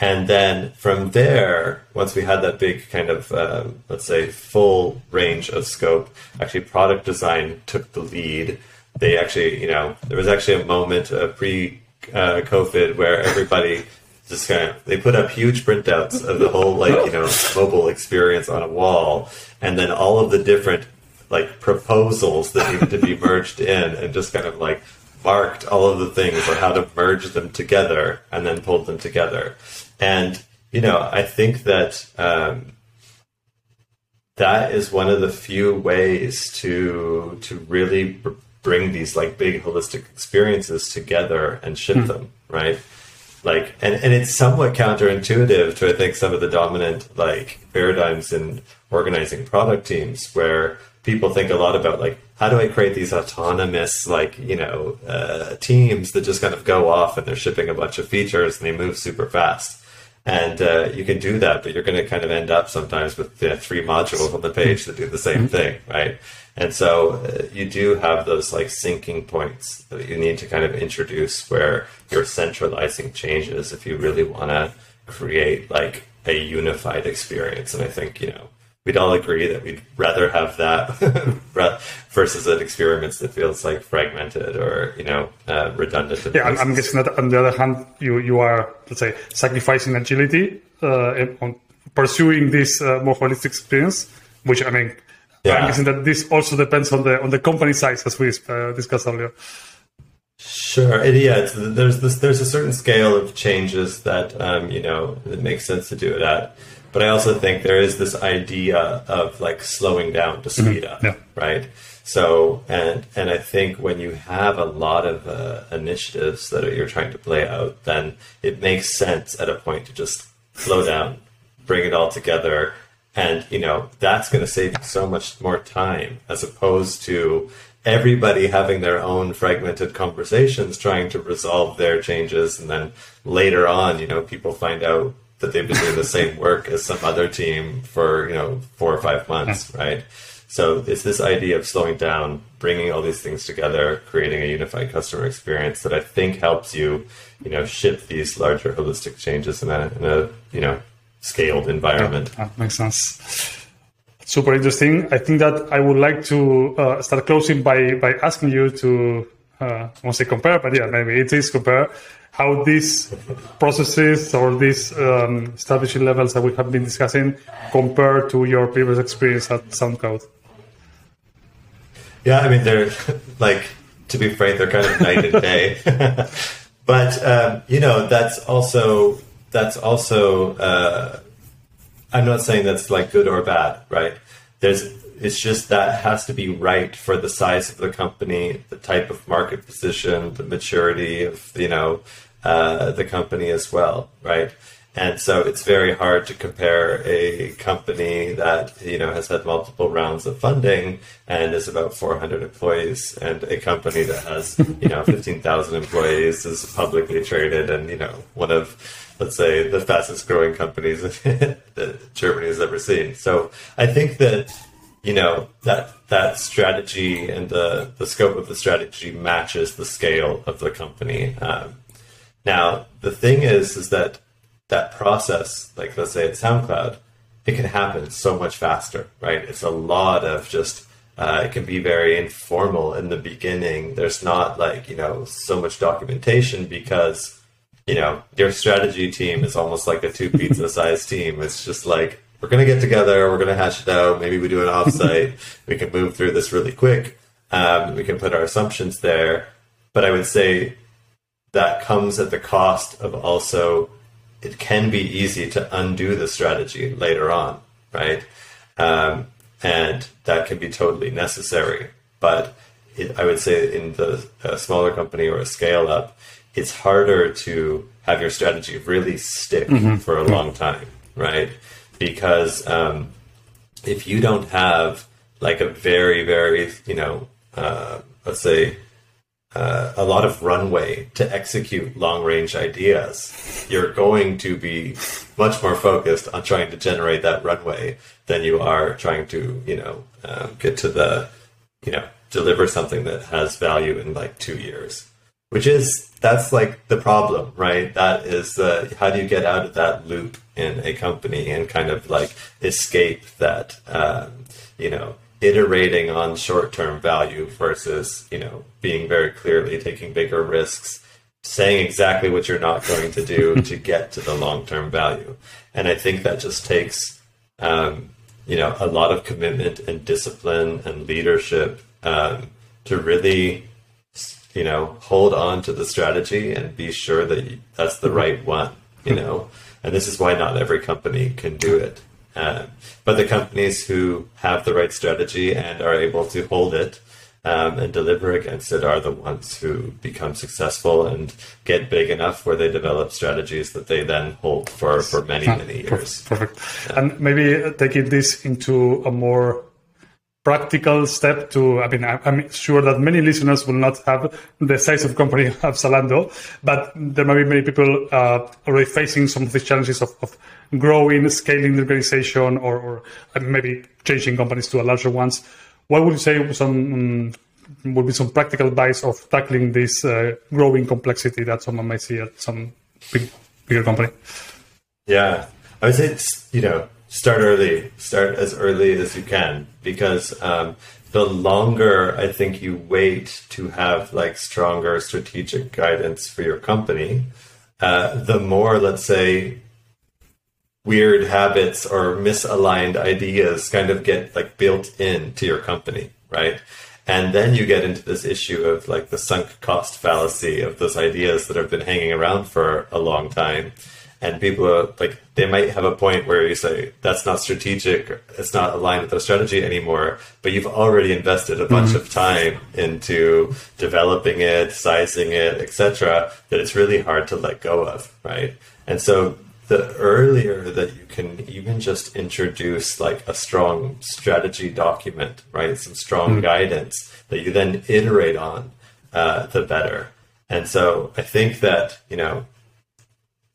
[0.00, 5.00] And then from there, once we had that big kind of, uh, let's say, full
[5.10, 8.58] range of scope, actually product design took the lead.
[8.98, 13.84] They actually, you know, there was actually a moment uh, pre COVID where everybody
[14.28, 17.88] just kind of, they put up huge printouts of the whole, like, you know, mobile
[17.88, 19.28] experience on a wall.
[19.60, 20.86] And then all of the different
[21.32, 24.82] like proposals that needed to be merged in and just kind of like
[25.24, 28.98] marked all of the things on how to merge them together and then pulled them
[28.98, 29.56] together.
[30.02, 30.42] And,
[30.72, 32.72] you know, I think that um,
[34.34, 38.20] that is one of the few ways to to really
[38.62, 42.06] bring these like big holistic experiences together and ship mm.
[42.08, 42.80] them, right?
[43.44, 48.32] Like, and, and it's somewhat counterintuitive to I think some of the dominant like paradigms
[48.32, 52.94] in organizing product teams where people think a lot about like how do I create
[52.94, 57.36] these autonomous like you know uh, teams that just kind of go off and they're
[57.36, 59.81] shipping a bunch of features and they move super fast.
[60.24, 63.16] And uh, you can do that, but you're going to kind of end up sometimes
[63.16, 65.56] with uh, three modules on the page that do the same mm-hmm.
[65.56, 66.18] thing, right?
[66.56, 70.64] And so uh, you do have those like syncing points that you need to kind
[70.64, 74.72] of introduce where you're centralizing changes if you really want to
[75.06, 77.74] create like a unified experience.
[77.74, 78.48] And I think, you know,
[78.84, 80.90] we'd all agree that we'd rather have that
[82.10, 86.34] versus an experience that feels like fragmented or you know uh, redundant.
[86.34, 89.96] Yeah, I'm, I'm guessing that on the other hand, you you are let's say sacrificing
[89.96, 91.56] agility uh, on
[91.94, 94.10] pursuing this uh, more holistic experience,
[94.44, 94.96] which I mean.
[95.44, 95.56] Yeah.
[95.56, 98.70] I'm guessing that this also depends on the on the company size, as we uh,
[98.74, 99.32] discussed earlier.
[100.38, 101.04] Sure.
[101.04, 105.64] yeah, there's this, there's a certain scale of changes that um, you know it makes
[105.64, 106.56] sense to do it at.
[106.92, 108.78] But I also think there is this idea
[109.08, 110.92] of like slowing down to speed mm-hmm.
[110.92, 111.14] up, yeah.
[111.34, 111.68] right?
[112.04, 116.88] So and and I think when you have a lot of uh, initiatives that you're
[116.88, 121.18] trying to play out, then it makes sense at a point to just slow down,
[121.66, 122.74] bring it all together,
[123.14, 127.50] and you know that's going to save you so much more time as opposed to
[127.84, 132.92] everybody having their own fragmented conversations trying to resolve their changes and then
[133.24, 136.82] later on you know people find out that they've been doing the same work as
[136.82, 140.04] some other team for you know four or five months right?
[140.48, 144.90] So it's this idea of slowing down bringing all these things together creating a unified
[144.90, 147.04] customer experience that i think helps you
[147.42, 150.80] you know ship these larger holistic changes in a, in a you know
[151.22, 152.30] scaled environment.
[152.36, 153.66] Yeah, makes sense.
[154.24, 155.12] Super interesting.
[155.12, 159.26] I think that I would like to uh, start closing by by asking you to
[159.62, 161.88] uh, won't say compare, but yeah, maybe it is compare
[162.32, 163.14] how these
[163.58, 167.36] processes or these um, strategy levels that we have been discussing
[167.70, 170.22] compare to your previous experience at SoundCloud.
[172.24, 172.90] Yeah, I mean they're
[173.38, 173.64] like
[174.08, 175.78] to be frank, they're kind of night and day.
[176.86, 179.18] but um, you know that's also
[179.50, 181.20] that's also uh,
[182.12, 184.14] I'm not saying that's like good or bad, right?
[184.60, 188.76] There's it's just that has to be right for the size of the company, the
[188.76, 192.00] type of market position, the maturity of you know
[192.44, 194.50] uh, the company as well, right?
[194.94, 199.88] And so it's very hard to compare a company that you know has had multiple
[199.88, 205.02] rounds of funding and is about 400 employees, and a company that has you know
[205.04, 208.76] 15,000 employees is publicly traded and you know one of
[209.22, 213.14] let's say, the fastest growing companies that Germany has ever seen.
[213.14, 214.52] So I think that
[215.02, 220.42] you know that that strategy and the the scope of the strategy matches the scale
[220.46, 221.36] of the company.
[221.38, 221.74] Um,
[222.44, 224.20] now the thing is, is that
[224.68, 226.96] that process, like let's say at SoundCloud,
[227.46, 229.42] it can happen so much faster, right?
[229.44, 230.86] It's a lot of just.
[231.18, 233.96] Uh, it can be very informal in the beginning.
[233.96, 237.42] There's not like you know so much documentation because
[237.86, 241.42] you know, your strategy team is almost like a two pizza sized team.
[241.42, 244.20] It's just like, we're going to get together, we're going to hash it out.
[244.20, 245.34] Maybe we do an offsite.
[245.66, 247.18] we can move through this really quick.
[247.52, 249.46] Um, we can put our assumptions there.
[249.92, 250.74] But I would say
[251.52, 253.90] that comes at the cost of also,
[254.42, 257.60] it can be easy to undo the strategy later on,
[257.92, 258.24] right?
[258.76, 259.28] Um,
[259.62, 261.90] and that can be totally necessary.
[262.18, 262.56] But
[262.96, 264.28] it, I would say in the
[264.58, 266.18] smaller company or a scale up,
[266.56, 269.96] it's harder to have your strategy really stick mm-hmm.
[269.96, 271.50] for a long time, right?
[272.02, 273.12] Because um,
[273.84, 275.06] if you don't have
[275.38, 278.76] like a very, very, you know, uh, let's say
[279.54, 284.96] uh, a lot of runway to execute long range ideas, you're going to be
[285.38, 287.96] much more focused on trying to generate that runway
[288.26, 291.28] than you are trying to, you know, um, get to the,
[291.86, 295.11] you know, deliver something that has value in like two years
[295.52, 297.92] which is that's like the problem, right?
[297.92, 301.68] That is the how do you get out of that loop in a company and
[301.68, 304.46] kind of like escape that, um,
[304.78, 310.42] you know, iterating on short term value versus you know being very clearly taking bigger
[310.42, 311.06] risks,
[311.42, 315.36] saying exactly what you're not going to do to get to the long term value,
[315.74, 317.20] and I think that just takes.
[317.58, 318.08] Um,
[318.44, 322.48] you know, a lot of commitment and discipline and leadership um,
[322.86, 323.68] to really
[324.54, 328.44] you know, hold on to the strategy and be sure that you, that's the right
[328.44, 328.72] one,
[329.04, 329.50] you know.
[329.82, 332.00] And this is why not every company can do it.
[332.34, 332.66] Uh,
[333.04, 337.00] but the companies who have the right strategy and are able to hold it
[337.44, 341.34] um, and deliver against it are the ones who become successful and
[341.64, 345.82] get big enough where they develop strategies that they then hold for, for many, many
[345.82, 346.22] years.
[346.22, 346.96] Perfect.
[346.96, 349.64] And maybe taking this into a more
[350.44, 355.04] practical step to, I mean, I'm sure that many listeners will not have the size
[355.04, 356.32] of company of Zalando,
[356.64, 360.36] but there may be many people uh, already facing some of these challenges of, of
[360.78, 363.02] growing, scaling the organization, or, or,
[363.40, 365.46] maybe changing companies to a larger ones.
[365.86, 367.32] What would you say some
[367.84, 372.02] um, would be some practical advice of tackling this uh, growing complexity that someone might
[372.02, 372.72] see at some
[373.12, 373.30] big,
[373.66, 374.08] bigger company?
[375.06, 375.46] Yeah,
[375.80, 377.92] I would say it's, you know, start early.
[377.98, 380.76] Start as early as you can because um,
[381.12, 387.26] the longer I think you wait to have like stronger strategic guidance for your company,
[387.80, 389.58] uh, the more, let's say,
[390.86, 396.62] weird habits or misaligned ideas kind of get like built into your company, right?
[397.06, 400.96] And then you get into this issue of like the sunk cost fallacy of those
[400.96, 403.72] ideas that have been hanging around for a long time.
[404.22, 408.22] And people are like, they might have a point where you say, that's not strategic,
[408.38, 411.96] it's not aligned with their strategy anymore, but you've already invested a bunch mm-hmm.
[411.96, 417.84] of time into developing it, sizing it, etc., that it's really hard to let go
[417.84, 418.54] of, right?
[418.86, 425.42] And so the earlier that you can even just introduce like a strong strategy document,
[425.50, 425.76] right?
[425.76, 426.42] Some strong mm-hmm.
[426.42, 428.70] guidance that you then iterate on,
[429.12, 430.10] uh, the better.
[430.48, 432.46] And so I think that, you know,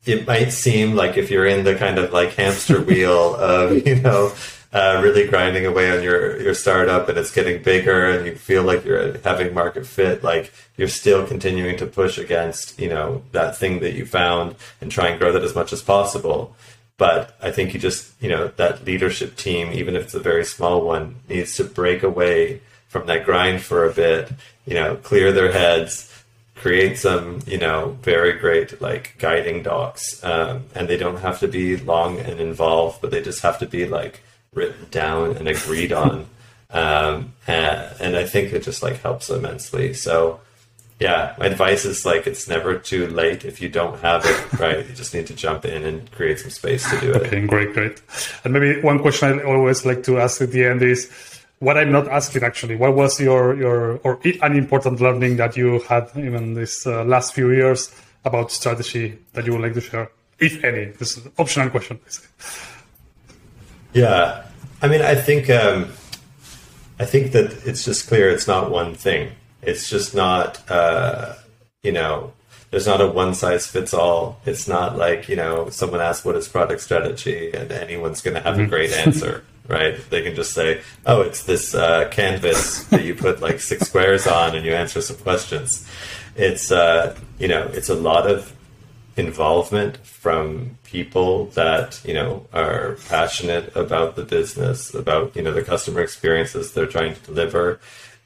[0.08, 3.96] it might seem like if you're in the kind of like hamster wheel of, you
[3.96, 4.32] know,
[4.72, 8.62] uh, really grinding away on your your startup and it's getting bigger and you feel
[8.62, 13.56] like you're having market fit like you're still continuing to push against you know that
[13.56, 16.54] thing that you found and try and grow that as much as possible.
[16.98, 20.44] But i think you just you know that leadership team even if it's a very
[20.44, 24.30] small one needs to break away from that grind for a bit
[24.66, 26.12] you know clear their heads
[26.58, 31.48] create some you know very great like guiding docs um, and they don't have to
[31.48, 34.20] be long and involved but they just have to be like
[34.52, 36.26] written down and agreed on.
[36.70, 39.94] Um, and, and, I think it just like helps immensely.
[39.94, 40.40] So
[41.00, 44.86] yeah, my advice is like it's never too late if you don't have it right.
[44.86, 47.22] You just need to jump in and create some space to do it.
[47.22, 48.02] Okay, great, great.
[48.44, 51.10] And maybe one question I always like to ask at the end is
[51.60, 52.76] what I'm not asking actually.
[52.76, 57.34] What was your your or an important learning that you had even this uh, last
[57.34, 57.94] few years
[58.24, 60.86] about strategy that you would like to share, if any?
[60.86, 61.98] This is an optional question.
[62.04, 62.28] Basically.
[63.92, 64.44] Yeah,
[64.82, 65.86] I mean, I think um,
[66.98, 69.32] I think that it's just clear it's not one thing.
[69.62, 71.34] It's just not uh,
[71.82, 72.32] you know
[72.70, 74.40] there's not a one size fits all.
[74.46, 78.40] It's not like you know someone asks what is product strategy and anyone's going to
[78.40, 78.70] have a mm-hmm.
[78.70, 79.44] great answer.
[79.68, 79.98] right?
[80.10, 84.26] They can just say, "Oh, it's this uh, canvas that you put like six squares
[84.26, 85.88] on, and you answer some questions."
[86.36, 88.52] It's uh, you know, it's a lot of
[89.16, 95.62] involvement from people that you know are passionate about the business about you know the
[95.62, 97.80] customer experiences they're trying to deliver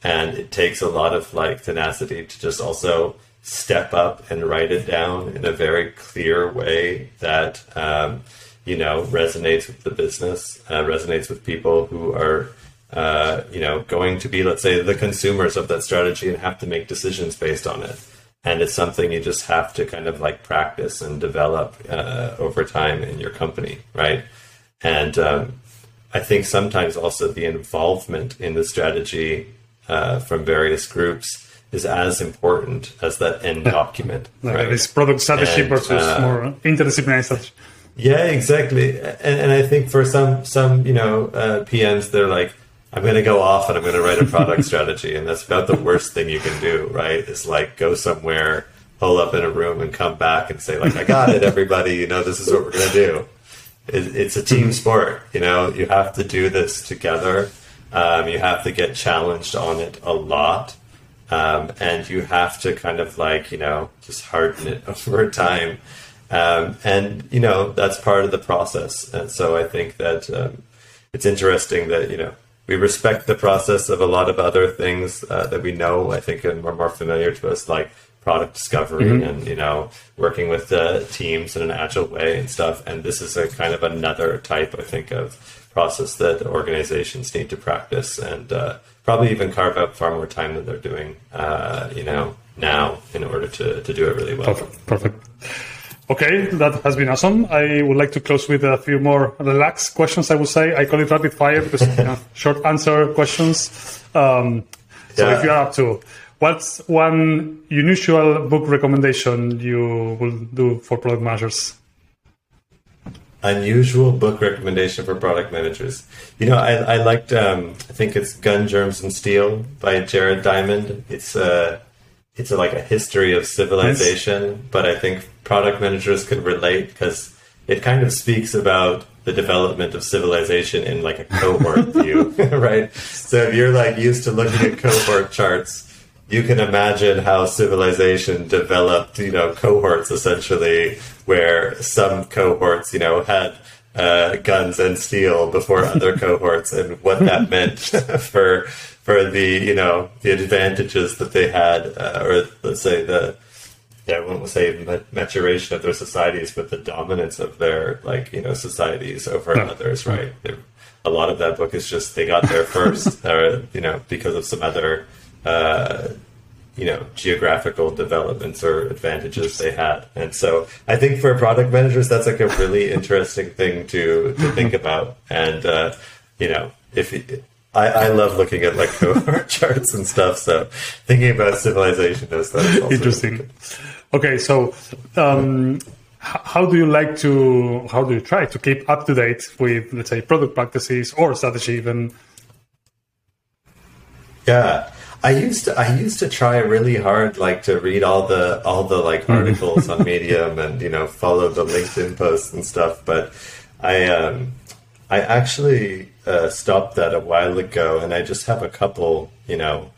[0.05, 4.71] and it takes a lot of like tenacity to just also step up and write
[4.71, 8.23] it down in a very clear way that um,
[8.65, 12.49] you know resonates with the business uh, resonates with people who are
[12.93, 16.59] uh, you know going to be let's say the consumers of that strategy and have
[16.59, 17.99] to make decisions based on it
[18.45, 22.65] and it's something you just have to kind of like practice and develop uh, over
[22.65, 24.25] time in your company, right?
[24.83, 25.61] And um,
[26.13, 29.55] I think sometimes also the involvement in the strategy
[29.89, 34.29] uh, from various groups is as important as that end document.
[34.43, 34.69] Like right?
[34.69, 37.53] This product strategy and, versus uh, more interdisciplinary strategy.
[37.97, 38.99] Yeah, exactly.
[38.99, 42.53] And, and I think for some some you know uh, PMs, they're like,
[42.93, 45.15] I'm going to go off and I'm going to write a product strategy.
[45.15, 47.21] And that's about the worst thing you can do, right?
[47.21, 48.67] Is like go somewhere,
[48.99, 51.97] pull up in a room and come back and say like, I got it, everybody,
[51.97, 53.29] you know, this is what we're going to do.
[53.89, 57.51] It, it's a team sport, you know, you have to do this together.
[57.93, 60.77] Um, you have to get challenged on it a lot.
[61.31, 65.79] Um, and you have to kind of like, you know, just harden it over time.
[66.33, 69.13] Um, and, you know, that's part of the process.
[69.13, 70.63] And so I think that um,
[71.13, 72.33] it's interesting that, you know,
[72.67, 76.13] we respect the process of a lot of other things uh, that we know.
[76.13, 77.91] I think and are more familiar to us, like
[78.23, 79.29] product discovery mm-hmm.
[79.29, 82.87] and you know working with the teams in an agile way and stuff.
[82.87, 87.51] And this is a kind of another type, I think, of process that organizations need
[87.51, 91.91] to practice and uh, probably even carve out far more time than they're doing, uh,
[91.95, 94.55] you know, now in order to to do it really well.
[94.55, 94.87] Perfect.
[94.87, 95.72] Perfect.
[96.13, 97.47] Okay, that has been awesome.
[97.47, 100.31] I would like to close with a few more relaxed questions.
[100.31, 104.05] I would say I call it rapid fire because you know, short answer questions.
[104.15, 104.65] Um,
[105.15, 105.39] so yeah.
[105.39, 106.01] if you're up to,
[106.39, 111.79] what's one unusual book recommendation you will do for product managers?
[113.43, 116.07] Unusual book recommendation for product managers.
[116.39, 117.33] You know, I, I liked.
[117.33, 121.05] Um, I think it's Gun Germs and Steel by Jared Diamond.
[121.09, 121.81] It's uh,
[122.37, 124.61] it's a, like a history of civilization, nice.
[124.71, 127.37] but I think product managers could relate because
[127.67, 132.93] it kind of speaks about the development of civilization in like a cohort view, right?
[132.95, 135.89] So if you're like used to looking at cohort charts,
[136.29, 143.23] you can imagine how civilization developed, you know, cohorts essentially, where some cohorts, you know,
[143.23, 143.55] had
[143.95, 148.63] uh, guns and steel before other cohorts, and what that meant for
[149.03, 153.37] for the you know the advantages that they had, uh, or let's say the
[154.07, 158.43] yeah, I won't say maturation of their societies, but the dominance of their like you
[158.43, 159.67] know societies over no.
[159.67, 160.33] others, right?
[160.43, 160.59] They're,
[161.05, 164.35] a lot of that book is just they got there first, or you know, because
[164.35, 165.07] of some other
[165.45, 166.09] uh,
[166.77, 172.09] you know geographical developments or advantages they had and so i think for product managers
[172.09, 175.93] that's like a really interesting thing to to think about and uh,
[176.39, 177.13] you know if
[177.75, 180.65] I, I love looking at like cohort charts and stuff so
[181.07, 183.51] thinking about civilization is that interesting.
[184.13, 184.75] okay so
[185.17, 185.79] um,
[186.23, 189.93] how do you like to how do you try to keep up to date with
[189.93, 192.13] let's say product practices or strategy even?
[194.47, 194.93] Yeah.
[195.25, 198.85] I used to I used to try really hard like to read all the all
[198.85, 199.33] the like mm-hmm.
[199.33, 203.33] articles on Medium and you know follow the LinkedIn posts and stuff, but
[203.81, 204.53] I um
[205.11, 209.57] I actually uh, stopped that a while ago, and I just have a couple you
[209.57, 209.91] know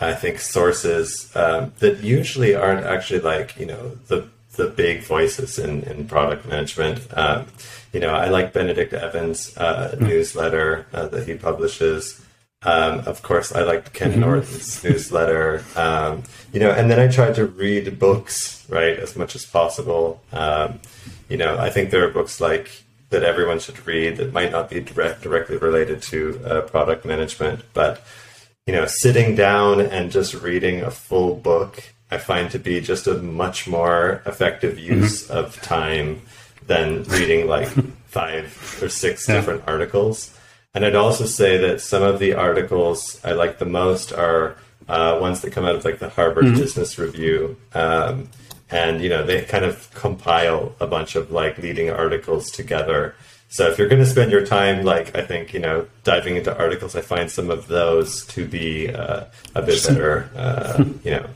[0.00, 5.58] I think sources um, that usually aren't actually like you know the the big voices
[5.58, 7.00] in, in product management.
[7.16, 7.46] Um,
[7.92, 10.06] you know, I like Benedict Evans' uh, mm-hmm.
[10.06, 12.20] newsletter uh, that he publishes.
[12.62, 14.20] Um, of course, I liked Ken mm-hmm.
[14.20, 16.22] Norton's newsletter, um,
[16.52, 20.22] you know, and then I tried to read books, right, as much as possible.
[20.32, 20.80] Um,
[21.28, 22.83] you know, I think there are books like
[23.14, 27.60] that everyone should read that might not be direct, directly related to uh, product management,
[27.72, 28.02] but
[28.66, 33.06] you know, sitting down and just reading a full book, I find to be just
[33.06, 34.94] a much more effective mm-hmm.
[34.94, 35.36] use mm-hmm.
[35.36, 36.22] of time
[36.66, 37.68] than reading like
[38.06, 39.36] five or six yeah.
[39.36, 40.36] different articles.
[40.74, 44.56] And I'd also say that some of the articles I like the most are
[44.88, 46.58] uh, ones that come out of like the Harvard mm-hmm.
[46.58, 47.56] Business Review.
[47.74, 48.28] Um,
[48.74, 53.14] and, you know, they kind of compile a bunch of like leading articles together.
[53.48, 56.52] So if you're going to spend your time, like, I think, you know, diving into
[56.58, 61.26] articles, I find some of those to be uh, a bit better, uh, you know,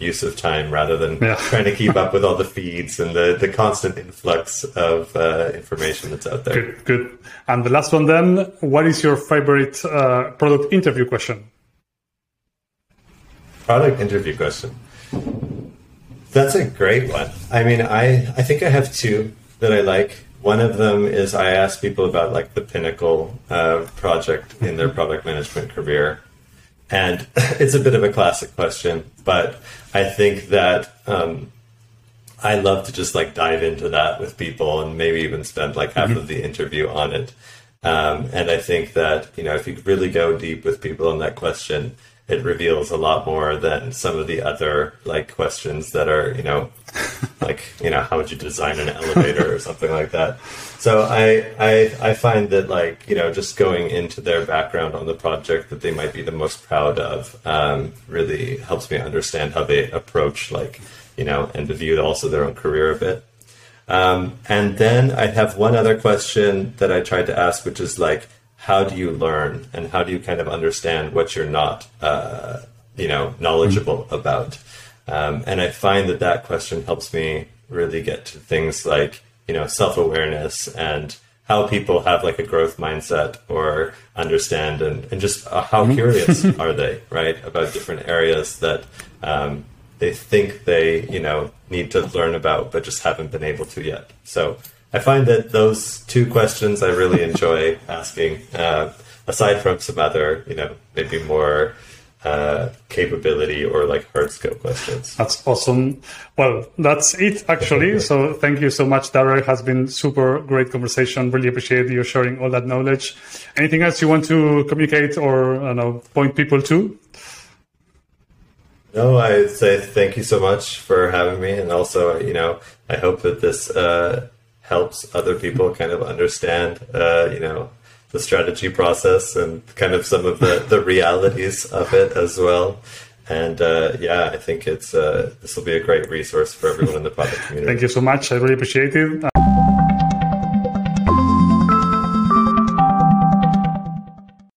[0.00, 1.36] use of time rather than yeah.
[1.36, 5.50] trying to keep up with all the feeds and the, the constant influx of uh,
[5.54, 6.54] information that's out there.
[6.54, 7.18] Good, good.
[7.46, 11.44] And the last one then, what is your favorite uh, product interview question?
[13.66, 14.74] Product interview question.
[16.32, 17.30] That's a great one.
[17.50, 20.18] I mean, I, I think I have two that I like.
[20.42, 24.88] One of them is I ask people about like the pinnacle uh, project in their
[24.88, 26.20] product management career.
[26.90, 29.60] And it's a bit of a classic question, but
[29.92, 31.52] I think that um,
[32.42, 35.94] I love to just like dive into that with people and maybe even spend like
[35.94, 36.18] half mm-hmm.
[36.18, 37.32] of the interview on it.
[37.82, 41.18] Um, and I think that, you know, if you really go deep with people on
[41.18, 41.96] that question,
[42.28, 46.42] it reveals a lot more than some of the other like questions that are, you
[46.42, 46.70] know,
[47.40, 50.38] like, you know, how would you design an elevator or something like that.
[50.78, 55.06] So I, I, I find that like, you know, just going into their background on
[55.06, 59.54] the project that they might be the most proud of, um, really helps me understand
[59.54, 60.82] how they approach like,
[61.16, 63.24] you know, and to view also their own career a bit.
[63.88, 67.98] Um, and then I have one other question that I tried to ask, which is
[67.98, 68.28] like,
[68.68, 72.58] how do you learn and how do you kind of understand what you're not, uh,
[72.98, 74.14] you know, knowledgeable mm-hmm.
[74.14, 74.58] about?
[75.08, 79.54] Um, and I find that that question helps me really get to things like, you
[79.54, 85.18] know, self awareness and how people have like a growth mindset or understand and, and
[85.18, 85.94] just uh, how mm-hmm.
[85.94, 88.84] curious are they, right, about different areas that
[89.22, 89.64] um,
[89.98, 93.82] they think they, you know, need to learn about, but just haven't been able to
[93.82, 94.10] yet.
[94.24, 94.58] So
[94.92, 98.92] I find that those two questions I really enjoy asking, uh,
[99.26, 101.74] aside from some other, you know, maybe more
[102.24, 105.14] uh, capability or like hard skill questions.
[105.16, 106.00] That's awesome.
[106.36, 108.00] Well, that's it actually.
[108.08, 109.42] so thank you so much, Darrell.
[109.44, 111.30] Has been super great conversation.
[111.30, 113.14] Really appreciate you sharing all that knowledge.
[113.56, 116.98] Anything else you want to communicate or I know point people to?
[118.94, 122.58] No, I say thank you so much for having me, and also, you know,
[122.88, 124.28] I hope that this uh,
[124.68, 127.70] helps other people kind of understand, uh, you know,
[128.10, 132.78] the strategy process and kind of some of the, the realities of it as well.
[133.28, 136.96] And uh, yeah, I think it's uh, this will be a great resource for everyone
[136.96, 137.70] in the product community.
[137.70, 138.32] Thank you so much.
[138.32, 139.37] I really appreciate it.